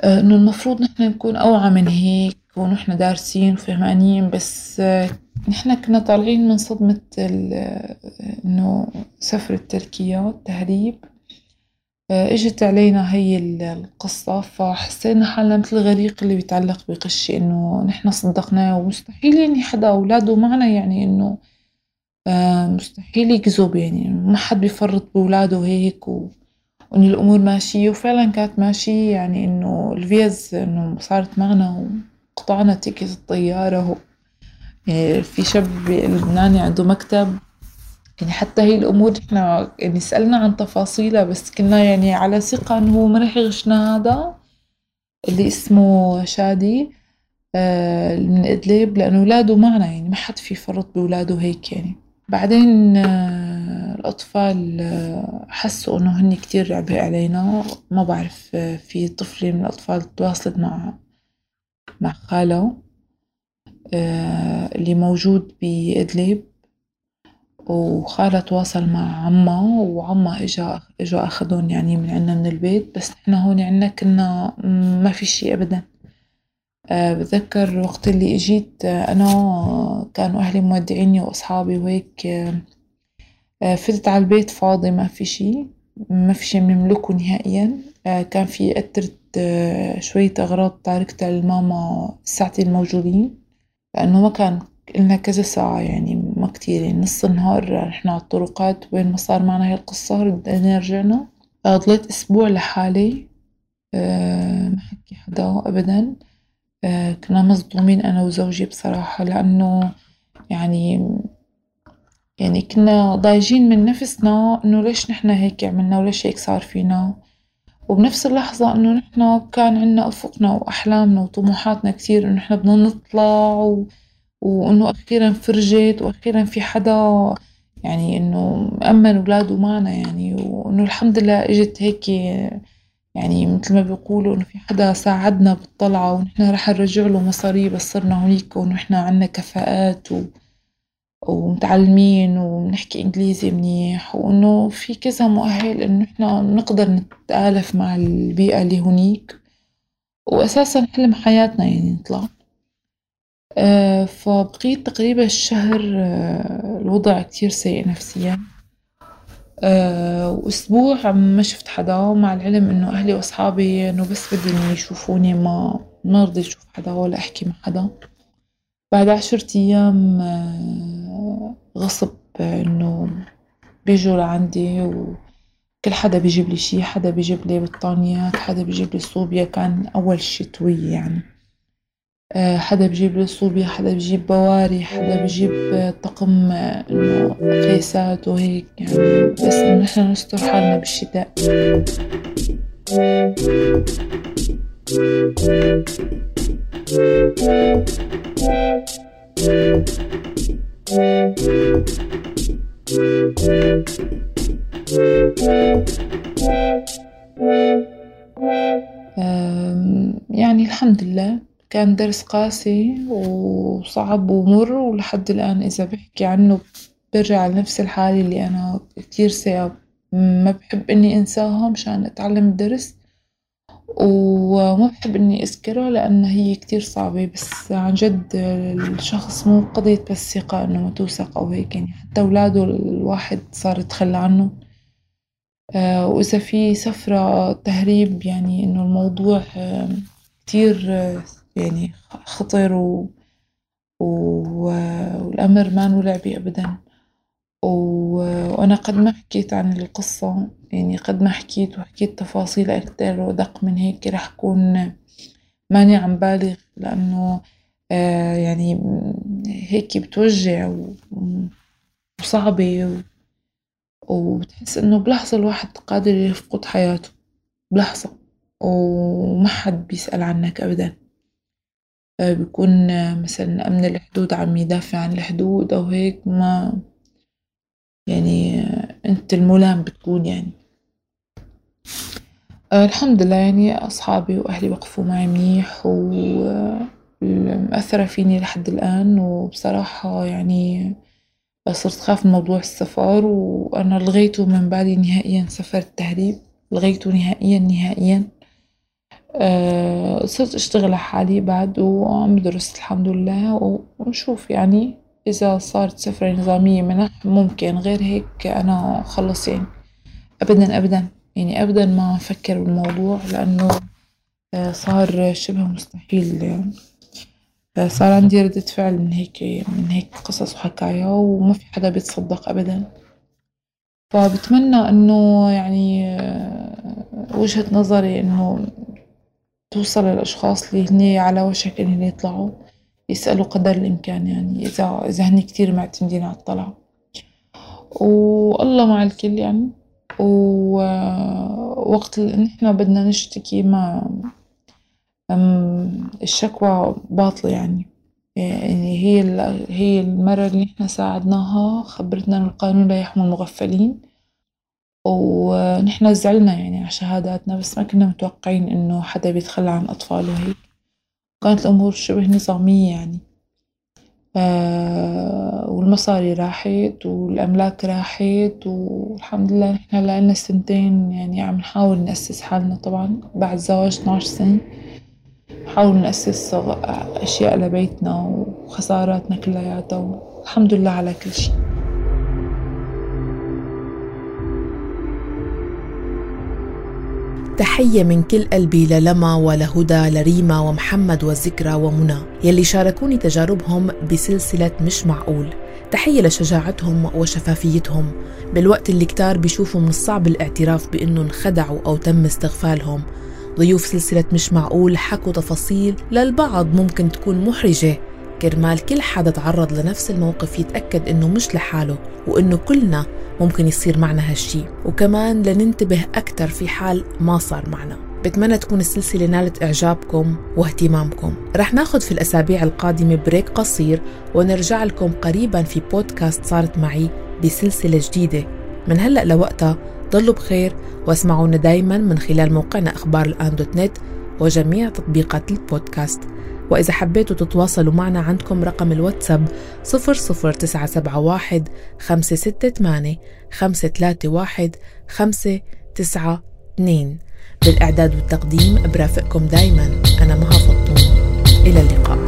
آه، 0.04 0.20
إنه 0.20 0.36
المفروض 0.36 0.82
نحن 0.82 1.04
نكون 1.04 1.36
أوعى 1.36 1.70
من 1.70 1.88
هيك 1.88 2.38
ونحن 2.58 2.98
دارسين 2.98 3.54
وفهمانين 3.54 4.30
بس 4.30 4.80
آه، 4.80 5.10
نحن 5.48 5.76
كنا 5.76 6.00
طالعين 6.00 6.48
من 6.48 6.58
صدمة 6.58 7.02
إنه 8.46 8.88
سفر 9.20 9.58
تركيا 9.58 10.30
التهريب 10.30 10.96
آه، 12.12 12.34
إجت 12.34 12.64
علينا 12.64 13.14
هي 13.14 13.38
القصة 13.74 14.42
فحسينا 14.42 15.26
حالنا 15.26 15.58
مثل 15.58 15.78
الغريق 15.78 16.24
اللي 16.24 16.36
بيتعلق 16.36 16.80
بقشة 16.90 17.38
إنه 17.38 17.84
نحن 17.88 18.12
صدقناه 18.12 18.78
ومستحيل 18.80 19.36
يعني 19.36 19.62
حدا 19.64 19.88
أولاده 19.90 20.36
معنا 20.36 20.68
يعني 20.68 21.04
إنه 21.04 21.38
مستحيل 22.68 23.32
يكذب 23.32 23.76
يعني 23.76 24.10
ما 24.10 24.38
حد 24.38 24.62
بيفرط 24.62 25.14
بولاده 25.14 25.66
هيك 25.66 26.08
و 26.08 26.30
وإن 26.92 27.04
الأمور 27.04 27.40
ماشية 27.40 27.90
وفعلا 27.90 28.32
كانت 28.32 28.60
ماشية. 28.60 29.12
يعني 29.12 29.46
إنه 29.46 29.94
الفيز 29.98 30.56
إنه 30.56 30.98
صارت 31.00 31.40
معنا 31.40 31.88
وقطعنا 32.38 32.74
تيكت 32.74 33.12
الطيارة 33.12 33.92
و 33.92 33.96
يعني 34.88 35.24
في 35.24 35.44
شاب 35.44 35.68
لبناني 35.90 36.60
عنده 36.60 36.84
مكتب. 36.84 37.38
يعني 38.22 38.34
حتى 38.34 38.62
هي 38.62 38.76
الأمور 38.76 39.14
إحنا 39.28 39.72
يعني 39.80 40.00
سألنا 40.00 40.38
عن 40.38 40.56
تفاصيلها 40.58 41.24
بس 41.24 41.52
كنا 41.52 41.84
يعني 41.84 42.14
على 42.14 42.42
ثقة 42.42 42.78
إنه 42.78 42.94
هو 42.94 43.08
ما 43.08 43.20
رح 43.20 43.38
يغشنا 43.38 43.96
هذا 43.96 44.36
اللي 45.30 45.48
اسمه 45.48 46.26
شادي 46.26 46.92
آه، 47.56 48.18
من 48.18 48.46
إدلب 48.46 48.98
لأنه 48.98 49.22
ولاده 49.22 49.56
معنا 49.56 49.86
يعني 49.86 50.10
ما 50.10 50.16
حد 50.16 50.38
في 50.38 50.56
فرط 50.56 50.88
بولاده 50.96 51.36
هيك 51.36 51.72
يعني. 51.72 51.96
بعدين 52.30 52.98
آه، 52.98 53.55
الأطفال 54.06 54.78
آه، 54.82 55.46
حسوا 55.50 56.00
إنه 56.00 56.22
هني 56.22 56.36
كتير 56.36 56.74
عبء 56.74 57.00
علينا. 57.00 57.64
ما 57.92 58.04
بعرف 58.04 58.52
آه، 58.56 58.76
في 58.78 59.08
طفلة 59.08 59.52
من 59.52 59.62
الأطفال 59.62 60.16
تواصلت 60.16 60.58
مع 60.58 60.94
مع 62.02 62.12
خالها 62.14 62.78
اللي 64.76 64.96
موجود 64.96 65.52
بإدلب. 65.62 66.44
وخالها 67.68 68.40
تواصل 68.40 68.86
مع 68.90 69.26
عمّا 69.26 69.62
وعمّا 69.62 70.44
إجا 70.44 70.82
إجا 71.02 71.24
أخدهم 71.24 71.70
يعني 71.70 71.98
من 71.98 72.10
عنا 72.10 72.36
من 72.36 72.46
البيت. 72.46 72.96
بس 72.98 73.12
نحن 73.12 73.34
هون 73.34 73.60
عنا 73.62 73.88
كنا 73.88 74.54
ما 75.04 75.12
في 75.12 75.26
شي 75.26 75.54
أبدا. 75.54 75.82
آه، 76.90 77.14
بتذكر 77.14 77.80
وقت 77.80 78.08
اللي 78.08 78.36
إجيت 78.36 78.86
آه، 78.86 79.12
أنا 79.12 80.08
كانوا 80.14 80.42
أهلي 80.42 80.62
مودعيني 80.62 81.22
وأصحابي 81.22 81.78
وهيك 81.78 82.28
آه، 83.64 83.76
فتت 83.76 84.08
على 84.08 84.18
البيت 84.24 84.50
فاضي 84.50 84.92
ما 84.92 85.08
في 85.08 85.26
شي 85.26 85.68
ما 86.10 86.34
في 86.34 86.46
شي 86.46 86.60
بنملكه 86.60 87.14
نهائيا. 87.14 87.78
كان 88.32 88.46
في 88.46 88.80
أترة 88.80 89.10
شوية 90.00 90.34
أغراض 90.40 90.72
تاركتها 90.84 91.32
لماما 91.32 92.10
ساعتين 92.24 92.68
الموجودين. 92.68 93.36
لأنه 93.96 94.22
ما 94.22 94.30
كان 94.30 94.60
إلنا 94.96 95.16
كذا 95.16 95.42
ساعة 95.42 95.80
يعني 95.82 96.16
ما 96.36 96.48
كتير 96.48 96.82
يعني 96.82 97.00
نص 97.00 97.26
النهار 97.26 97.74
رحنا 97.88 98.12
على 98.12 98.22
الطرقات 98.22 98.86
وين 98.94 99.12
ما 99.12 99.18
صار 99.18 99.44
معنا 99.44 99.68
هاي 99.68 99.74
القصة 99.74 100.24
ردينا 100.24 100.78
رجعنا. 100.78 101.28
ضليت 101.68 102.08
أسبوع 102.10 102.48
لحالي. 102.48 103.28
ما 103.94 104.80
حكي 104.80 105.16
حدا 105.16 105.62
أبدا. 105.66 106.16
آه، 106.84 107.14
كنا 107.14 107.42
مصدومين 107.42 108.02
أنا 108.02 108.24
وزوجي 108.24 108.66
بصراحة 108.66 109.24
لأنه 109.24 109.92
يعني 110.50 111.10
يعني 112.40 112.62
كنا 112.62 113.16
ضايجين 113.16 113.70
من 113.70 113.86
نفسنا 113.86 114.62
إنه 114.66 114.82
ليش 114.82 115.12
نحنا 115.12 115.36
هيك 115.36 115.64
عملنا 115.64 116.00
وليش 116.00 116.28
هيك 116.28 116.38
صار 116.38 116.62
فينا. 116.62 117.16
وبنفس 117.90 118.26
اللحظة 118.26 118.76
إنه 118.76 118.94
نحنا 118.94 119.50
كان 119.52 119.78
عنا 119.78 120.08
أفقنا 120.08 120.52
وأحلامنا 120.52 121.22
وطموحاتنا 121.22 121.92
كتير 121.92 122.24
إنه 122.28 122.34
نحنا 122.36 122.56
بدنا 122.56 122.76
نطلع 122.76 123.54
و... 123.54 123.88
وإنه 124.42 124.92
أخيرا 124.92 125.32
فرجت 125.34 126.02
وأخيرا 126.02 126.44
في 126.46 126.62
حدا 126.62 127.36
يعني 127.84 128.18
إنه 128.18 128.70
مأمن 128.82 129.18
ولاده 129.18 129.58
معنا 129.58 129.92
يعني. 129.92 130.36
وإنه 130.36 130.84
الحمد 130.84 131.20
لله 131.20 131.40
إجت 131.40 131.82
هيك 131.84 132.10
يعني 133.16 133.46
مثل 133.46 133.74
ما 133.74 133.82
بيقولوا 133.82 134.36
إنه 134.36 134.44
في 134.44 134.58
حدا 134.58 134.94
ساعدنا 134.94 135.54
بالطلعة 135.54 136.14
ونحن 136.14 136.52
رح 136.52 136.70
نرجع 136.70 137.08
له 137.08 137.22
مصاريه 137.22 137.70
بس 137.70 137.92
صرنا 137.94 138.24
هونيك 138.24 138.58
ونحن 138.58 138.94
عنا 138.94 139.26
كفاءات 139.26 140.12
و... 140.12 140.22
ومتعلمين 141.30 142.38
وبنحكي 142.38 143.02
إنجليزي 143.02 143.52
منيح 143.52 144.16
وإنه 144.16 144.70
في 144.70 144.96
كذا 144.96 145.28
مؤهل 145.28 145.82
إنه 145.82 146.04
نحن 146.04 146.56
نقدر 146.56 146.90
نتآلف 146.90 147.76
مع 147.76 147.96
البيئة 147.96 148.62
اللي 148.62 148.80
هونيك 148.80 149.40
وأساسا 150.28 150.88
حلم 150.94 151.14
حياتنا 151.14 151.66
يعني 151.66 151.92
نطلع. 151.92 152.28
آه 153.58 154.06
فبقيت 154.06 154.90
تقريبا 154.90 155.24
الشهر 155.24 155.82
آه 155.96 156.80
الوضع 156.82 157.22
كتير 157.22 157.50
سيء 157.50 157.88
نفسيا. 157.88 158.40
آه، 159.64 160.32
وأسبوع 160.32 161.12
ما 161.12 161.44
شفت 161.44 161.68
حدا 161.68 162.14
مع 162.14 162.34
العلم 162.34 162.70
إنه 162.70 162.90
أهلي 162.90 163.14
وأصحابي 163.14 163.90
إنه 163.90 164.10
بس 164.12 164.34
بدهم 164.34 164.72
يشوفوني 164.74 165.34
ما 165.34 165.80
ما 166.04 166.24
رضيت 166.24 166.46
أشوف 166.46 166.66
حدا 166.74 166.92
ولا 166.92 167.18
أحكي 167.18 167.46
مع 167.46 167.54
حدا. 167.64 167.90
بعد 168.92 169.10
عشرة 169.10 169.58
أيام 169.58 170.22
آه، 170.22 170.95
غصب 171.78 172.10
إنه 172.40 173.10
بيجوا 173.86 174.18
لعندي 174.18 174.82
وكل 174.82 175.94
حدا 175.94 176.18
بيجيب 176.18 176.50
لي 176.50 176.56
شي 176.56 176.84
حدا 176.84 177.10
بيجيب 177.10 177.40
لي 177.46 177.60
بطانيات 177.60 178.36
حدا 178.36 178.64
بيجيب 178.64 178.94
لي 178.94 179.00
صوبيا 179.00 179.44
كان 179.44 179.88
أول 179.96 180.20
شتوية 180.22 180.92
يعني. 180.92 181.22
آه، 182.34 182.58
حدا 182.58 182.88
بجيب 182.88 183.18
لي 183.18 183.28
صوبيا 183.28 183.66
حدا 183.66 183.94
بجيب 183.94 184.28
بواري 184.28 184.84
حدا 184.84 185.24
بجيب 185.24 185.52
طقم 186.04 186.52
آه، 186.52 186.84
قيسات 187.42 188.28
وهيك 188.28 188.66
يعني. 188.78 189.28
بس 189.28 189.56
نحن 189.56 190.12
نستر 190.12 190.38
حالنا 190.38 190.78
بالشتاء. 190.78 191.32
يعني 210.30 210.64
الحمد 210.66 211.04
لله. 211.04 211.40
كان 211.70 211.96
درس 211.96 212.22
قاسي 212.22 213.06
وصعب 213.10 214.32
ومر 214.32 214.72
ولحد 214.72 215.32
الآن 215.32 215.62
إذا 215.62 215.86
بحكي 215.86 216.26
عنه 216.26 216.60
برجع 217.14 217.48
لنفس 217.48 217.82
الحالة 217.82 218.22
اللي 218.22 218.48
أنا 218.48 218.80
كتير 218.96 219.30
سيئة 219.30 219.76
ما 220.14 220.52
بحب 220.52 220.92
إني 220.92 221.18
أنساها 221.18 221.70
مشان 221.70 222.06
أتعلم 222.06 222.48
الدرس. 222.48 222.96
وما 223.88 224.88
بحب 224.88 225.16
إني 225.16 225.44
أذكرها 225.44 225.90
لأن 225.90 226.26
هي 226.26 226.56
كتير 226.56 226.82
صعبة 226.82 227.26
بس 227.26 227.72
عن 227.72 227.94
جد 227.94 228.30
الشخص 228.36 229.48
مو 229.48 229.62
قضية 229.62 230.06
بس 230.12 230.34
ثقة 230.34 230.64
إنه 230.64 230.82
ما 230.84 230.90
توثق 230.90 231.38
أو 231.38 231.50
هيك 231.50 231.76
يعني 231.76 231.88
حتى 231.88 232.22
أولاده 232.22 232.64
الواحد 232.64 233.40
صار 233.52 233.80
يتخلى 233.80 234.18
عنهم 234.18 234.60
آه، 235.76 236.08
وإذا 236.08 236.40
في 236.40 236.76
سفرة 236.76 237.54
تهريب 237.54 238.26
يعني 238.26 238.64
إنه 238.64 238.84
الموضوع 238.84 239.44
كتير 240.46 240.90
يعني 241.56 241.92
خطر 242.26 242.74
و... 242.74 243.10
والأمر 244.00 245.70
ما 245.70 246.02
لعبة 246.04 246.38
أبدا. 246.38 246.78
وأنا 248.56 248.76
قد 248.76 248.94
ما 248.96 249.12
حكيت 249.12 249.54
عن 249.54 249.78
القصة 249.78 250.48
يعني 250.72 250.98
قد 250.98 251.24
ما 251.24 251.30
حكيت 251.30 251.80
وحكيت 251.80 252.20
تفاصيل 252.20 252.72
أكتر 252.72 253.20
ودق 253.20 253.64
من 253.64 253.78
هيك 253.78 254.08
رح 254.08 254.34
أكون 254.34 254.92
ماني 255.70 255.96
عم 255.96 256.16
بالغ 256.16 256.56
لأنه 256.78 257.42
آه، 257.92 258.36
يعني 258.36 258.80
هيك 259.48 259.98
بتوجع 259.98 260.72
وصعبة 262.22 263.02
وبتحس 264.08 264.78
إنه 264.78 265.00
بلحظة 265.00 265.38
الواحد 265.38 265.78
قادر 265.78 266.16
يفقد 266.16 266.66
حياته 266.66 267.10
بلحظة 267.72 268.18
وما 268.62 269.48
حد 269.48 269.88
بيسأل 269.88 270.24
عنك 270.24 270.62
أبدا. 270.62 270.96
آه، 272.20 272.34
بيكون 272.34 272.88
مثلا 273.22 273.68
أمن 273.68 273.86
الحدود 273.86 274.34
عم 274.34 274.58
يدافع 274.58 274.98
عن 274.98 275.14
الحدود 275.14 275.74
أو 275.74 275.84
هيك 275.84 276.28
ما 276.28 276.74
يعني 278.08 278.64
أنت 279.06 279.34
الملام 279.34 279.82
بتكون 279.82 280.26
يعني. 280.26 280.52
آه، 282.74 282.86
الحمد 282.86 283.24
لله 283.24 283.36
يعني 283.36 283.76
أصحابي 283.78 284.38
وأهلي 284.38 284.70
وقفوا 284.70 285.04
معي 285.04 285.28
منيح 285.28 285.82
ومأثرة 287.22 288.06
فيني 288.06 288.40
لحد 288.40 288.68
الآن. 288.70 289.20
وبصراحة 289.20 290.26
يعني 290.26 290.94
صرت 291.72 291.94
خاف 292.00 292.26
من 292.26 292.32
موضوع 292.32 292.60
السفر 292.60 293.26
وأنا 293.26 294.00
لغيته 294.00 294.46
من 294.46 294.70
بالي 294.70 294.96
نهائيا 294.96 295.46
سفر 295.50 295.78
التهريب 295.78 296.36
لغيته 296.72 297.12
نهائيا 297.12 297.60
نهائيا. 297.60 298.24
أه 299.36 300.26
صرت 300.26 300.56
أشتغل 300.56 300.96
حالي 300.96 301.42
بعد 301.42 301.80
وعم 301.80 302.36
بدرس 302.36 302.76
الحمد 302.76 303.08
لله. 303.08 303.80
ونشوف 304.00 304.50
يعني 304.52 305.05
إذا 305.28 305.58
صارت 305.58 306.00
سفرة 306.00 306.32
نظامية 306.32 306.82
منح 306.82 307.26
ممكن. 307.26 307.78
غير 307.78 308.02
هيك 308.02 308.48
أنا 308.48 309.04
خلص 309.06 309.48
يعني. 309.48 309.66
أبدا 310.42 310.78
أبدا. 310.78 311.08
يعني 311.36 311.64
أبدا 311.64 311.86
ما 311.86 312.16
أفكر 312.16 312.64
بالموضوع 312.64 313.20
لأنه 313.32 313.68
آه، 314.54 314.72
صار 314.72 315.34
شبه 315.34 315.64
مستحيل 315.64 316.44
يعني. 316.44 316.72
صار 317.88 318.12
عندي 318.14 318.42
ردة 318.42 318.62
فعل 318.62 318.98
من 318.98 319.12
هيك 319.14 319.44
من 319.68 319.88
هيك 319.90 320.16
قصص 320.16 320.56
وحكايا 320.56 321.08
وما 321.08 321.54
في 321.54 321.66
حدا 321.66 321.90
بيتصدق 321.90 322.50
أبدا. 322.50 322.92
فبتمنى 324.10 324.90
إنه 324.90 325.50
يعني 325.52 326.10
آه، 326.20 327.06
وجهة 327.38 327.66
نظري 327.72 328.20
إنه 328.20 328.68
توصل 329.72 330.06
للأشخاص 330.06 330.74
اللي 330.74 330.90
هني 330.92 331.20
على 331.20 331.42
وشك 331.42 331.82
إن 331.82 332.04
يطلعوا. 332.04 332.52
يسألوا 333.10 333.46
قدر 333.46 333.72
الإمكان 333.72 334.28
يعني 334.28 334.66
إذا 334.66 335.02
إذا 335.06 335.24
هني 335.24 335.42
كتير 335.42 335.72
معتمدين 335.72 336.24
على 336.24 336.34
الطلعة 336.34 336.78
والله 338.02 338.86
مع 338.86 339.04
الكل 339.04 339.40
يعني. 339.40 339.70
ووقت 340.20 342.18
اللي 342.20 342.38
نحنا 342.38 342.72
بدنا 342.72 343.04
نشتكي 343.04 343.64
ما 343.64 344.10
الشكوى 346.24 346.96
باطلة 347.10 347.52
يعني. 347.52 347.86
يعني 348.36 348.98
هي 348.98 349.22
هي 349.70 350.00
المرة 350.02 350.48
اللي 350.48 350.66
نحنا 350.66 350.88
ساعدناها 350.88 351.84
خبرتنا 351.84 352.38
إن 352.38 352.46
القانون 352.46 352.88
لا 352.88 353.00
يحمي 353.00 353.24
المغفلين. 353.24 354.02
ونحنا 355.08 356.14
زعلنا 356.14 356.54
يعني 356.54 356.80
على 356.80 356.92
شهاداتنا 356.92 357.58
بس 357.58 357.78
ما 357.78 357.84
كنا 357.84 358.06
متوقعين 358.06 358.70
إنه 358.70 359.02
حدا 359.02 359.32
بيتخلى 359.32 359.70
عن 359.70 359.86
أطفاله 359.90 360.48
هيك. 360.48 360.58
كانت 361.46 361.66
الأمور 361.66 361.92
شبه 361.92 362.28
نظامية 362.28 362.92
يعني. 362.92 363.20
آه 364.36 365.70
والمصاري 365.70 366.34
راحت 366.34 367.06
والأملاك 367.06 367.86
راحت 367.86 368.54
والحمد 368.68 369.52
لله 369.52 369.72
نحنا 369.72 370.20
لنا 370.22 370.34
سنتين 370.34 371.12
يعني 371.12 371.42
عم 371.42 371.56
نحاول 371.58 371.98
نأسس 372.00 372.42
حالنا 372.42 372.76
طبعا. 372.76 373.20
بعد 373.36 373.58
زواج 373.58 373.98
12 374.00 374.26
سنة 374.28 374.58
نحاول 375.66 375.96
نأسس 375.96 376.54
أشياء 376.54 377.56
لبيتنا 377.58 378.22
وخساراتنا 378.22 379.36
كلياتها 379.36 379.98
والحمد 379.98 380.74
لله 380.74 380.92
على 380.92 381.14
كل 381.14 381.32
شي 381.32 381.52
تحية 387.58 388.04
من 388.04 388.24
كل 388.24 388.44
قلبي 388.44 388.86
للما 388.86 389.36
ولهدى 389.36 390.10
لريما 390.10 390.60
ومحمد 390.60 391.24
وذكرى 391.24 391.74
ومنى. 391.74 392.18
يلي 392.44 392.64
شاركوني 392.64 393.18
تجاربهم 393.18 393.92
بسلسلة 394.12 394.72
مش 394.82 395.06
معقول. 395.06 395.54
تحية 395.92 396.22
لشجاعتهم 396.22 397.06
وشفافيتهم. 397.16 398.12
بالوقت 398.54 398.90
اللي 398.90 399.06
كتار 399.06 399.38
بيشوفوا 399.38 399.82
من 399.82 399.88
الصعب 399.88 400.28
الاعتراف 400.28 400.88
بأنه 400.92 401.22
انخدعوا 401.22 401.80
أو 401.86 401.98
تم 401.98 402.26
استغفالهم. 402.26 403.02
ضيوف 403.58 403.86
سلسلة 403.86 404.24
مش 404.34 404.54
معقول 404.54 404.98
حكوا 404.98 405.34
تفاصيل 405.34 405.96
للبعض 406.12 406.76
ممكن 406.76 407.10
تكون 407.10 407.46
محرجة. 407.46 408.00
كرمال 408.42 408.86
كل 408.86 409.02
حدا 409.02 409.32
تعرض 409.32 409.74
لنفس 409.74 410.12
الموقف 410.12 410.60
يتأكد 410.60 411.10
إنه 411.10 411.28
مش 411.28 411.56
لحاله 411.56 411.98
وإنه 412.28 412.58
كلنا 412.58 413.06
ممكن 413.40 413.68
يصير 413.68 413.98
معنا 413.98 414.32
هالشي. 414.32 414.64
وكمان 414.86 415.44
لننتبه 415.44 416.06
أكثر 416.16 416.48
في 416.48 416.68
حال 416.68 417.04
ما 417.20 417.38
صار 417.38 417.70
معنا. 417.70 417.98
بتمنى 418.26 418.58
تكون 418.58 418.80
السلسلة 418.80 419.26
نالت 419.26 419.64
إعجابكم 419.64 420.36
واهتمامكم. 420.58 421.34
رح 421.56 421.74
ناخد 421.74 422.02
في 422.02 422.12
الأسابيع 422.12 422.64
القادمة 422.64 423.16
بريك 423.16 423.50
قصير 423.50 424.02
ونرجع 424.36 424.84
لكم 424.84 425.12
قريبا 425.12 425.64
في 425.64 425.82
بودكاست 425.92 426.46
صارت 426.46 426.78
معي 426.78 427.10
بسلسلة 427.44 428.02
جديدة. 428.04 428.48
من 428.88 429.00
هلأ 429.00 429.26
لوقتها 429.26 429.78
ضلوا 430.12 430.34
بخير 430.34 430.76
واسمعونا 431.08 431.58
دايما 431.58 431.98
من 431.98 432.18
خلال 432.18 432.54
موقعنا 432.54 432.96
أخبار 432.96 433.26
الآن 433.26 433.56
دوت 433.56 433.76
نت 433.76 433.98
وجميع 434.40 434.90
تطبيقات 434.90 435.52
البودكاست. 435.52 436.20
وإذا 436.72 436.94
حبيتوا 436.94 437.36
تتواصلوا 437.36 437.94
معنا 437.94 438.20
عندكم 438.20 438.64
رقم 438.64 438.92
الواتساب 438.92 439.48
00971 439.84 441.64
568 442.00 443.18
531 443.52 444.72
592 445.08 447.18
بالإعداد 447.66 448.16
والتقديم 448.16 448.92
برافقكم 448.92 449.46
دايما. 449.46 450.02
أنا 450.22 450.36
مها 450.36 450.52
فطوم 450.52 450.96
إلى 451.66 451.82
اللقاء. 451.82 452.25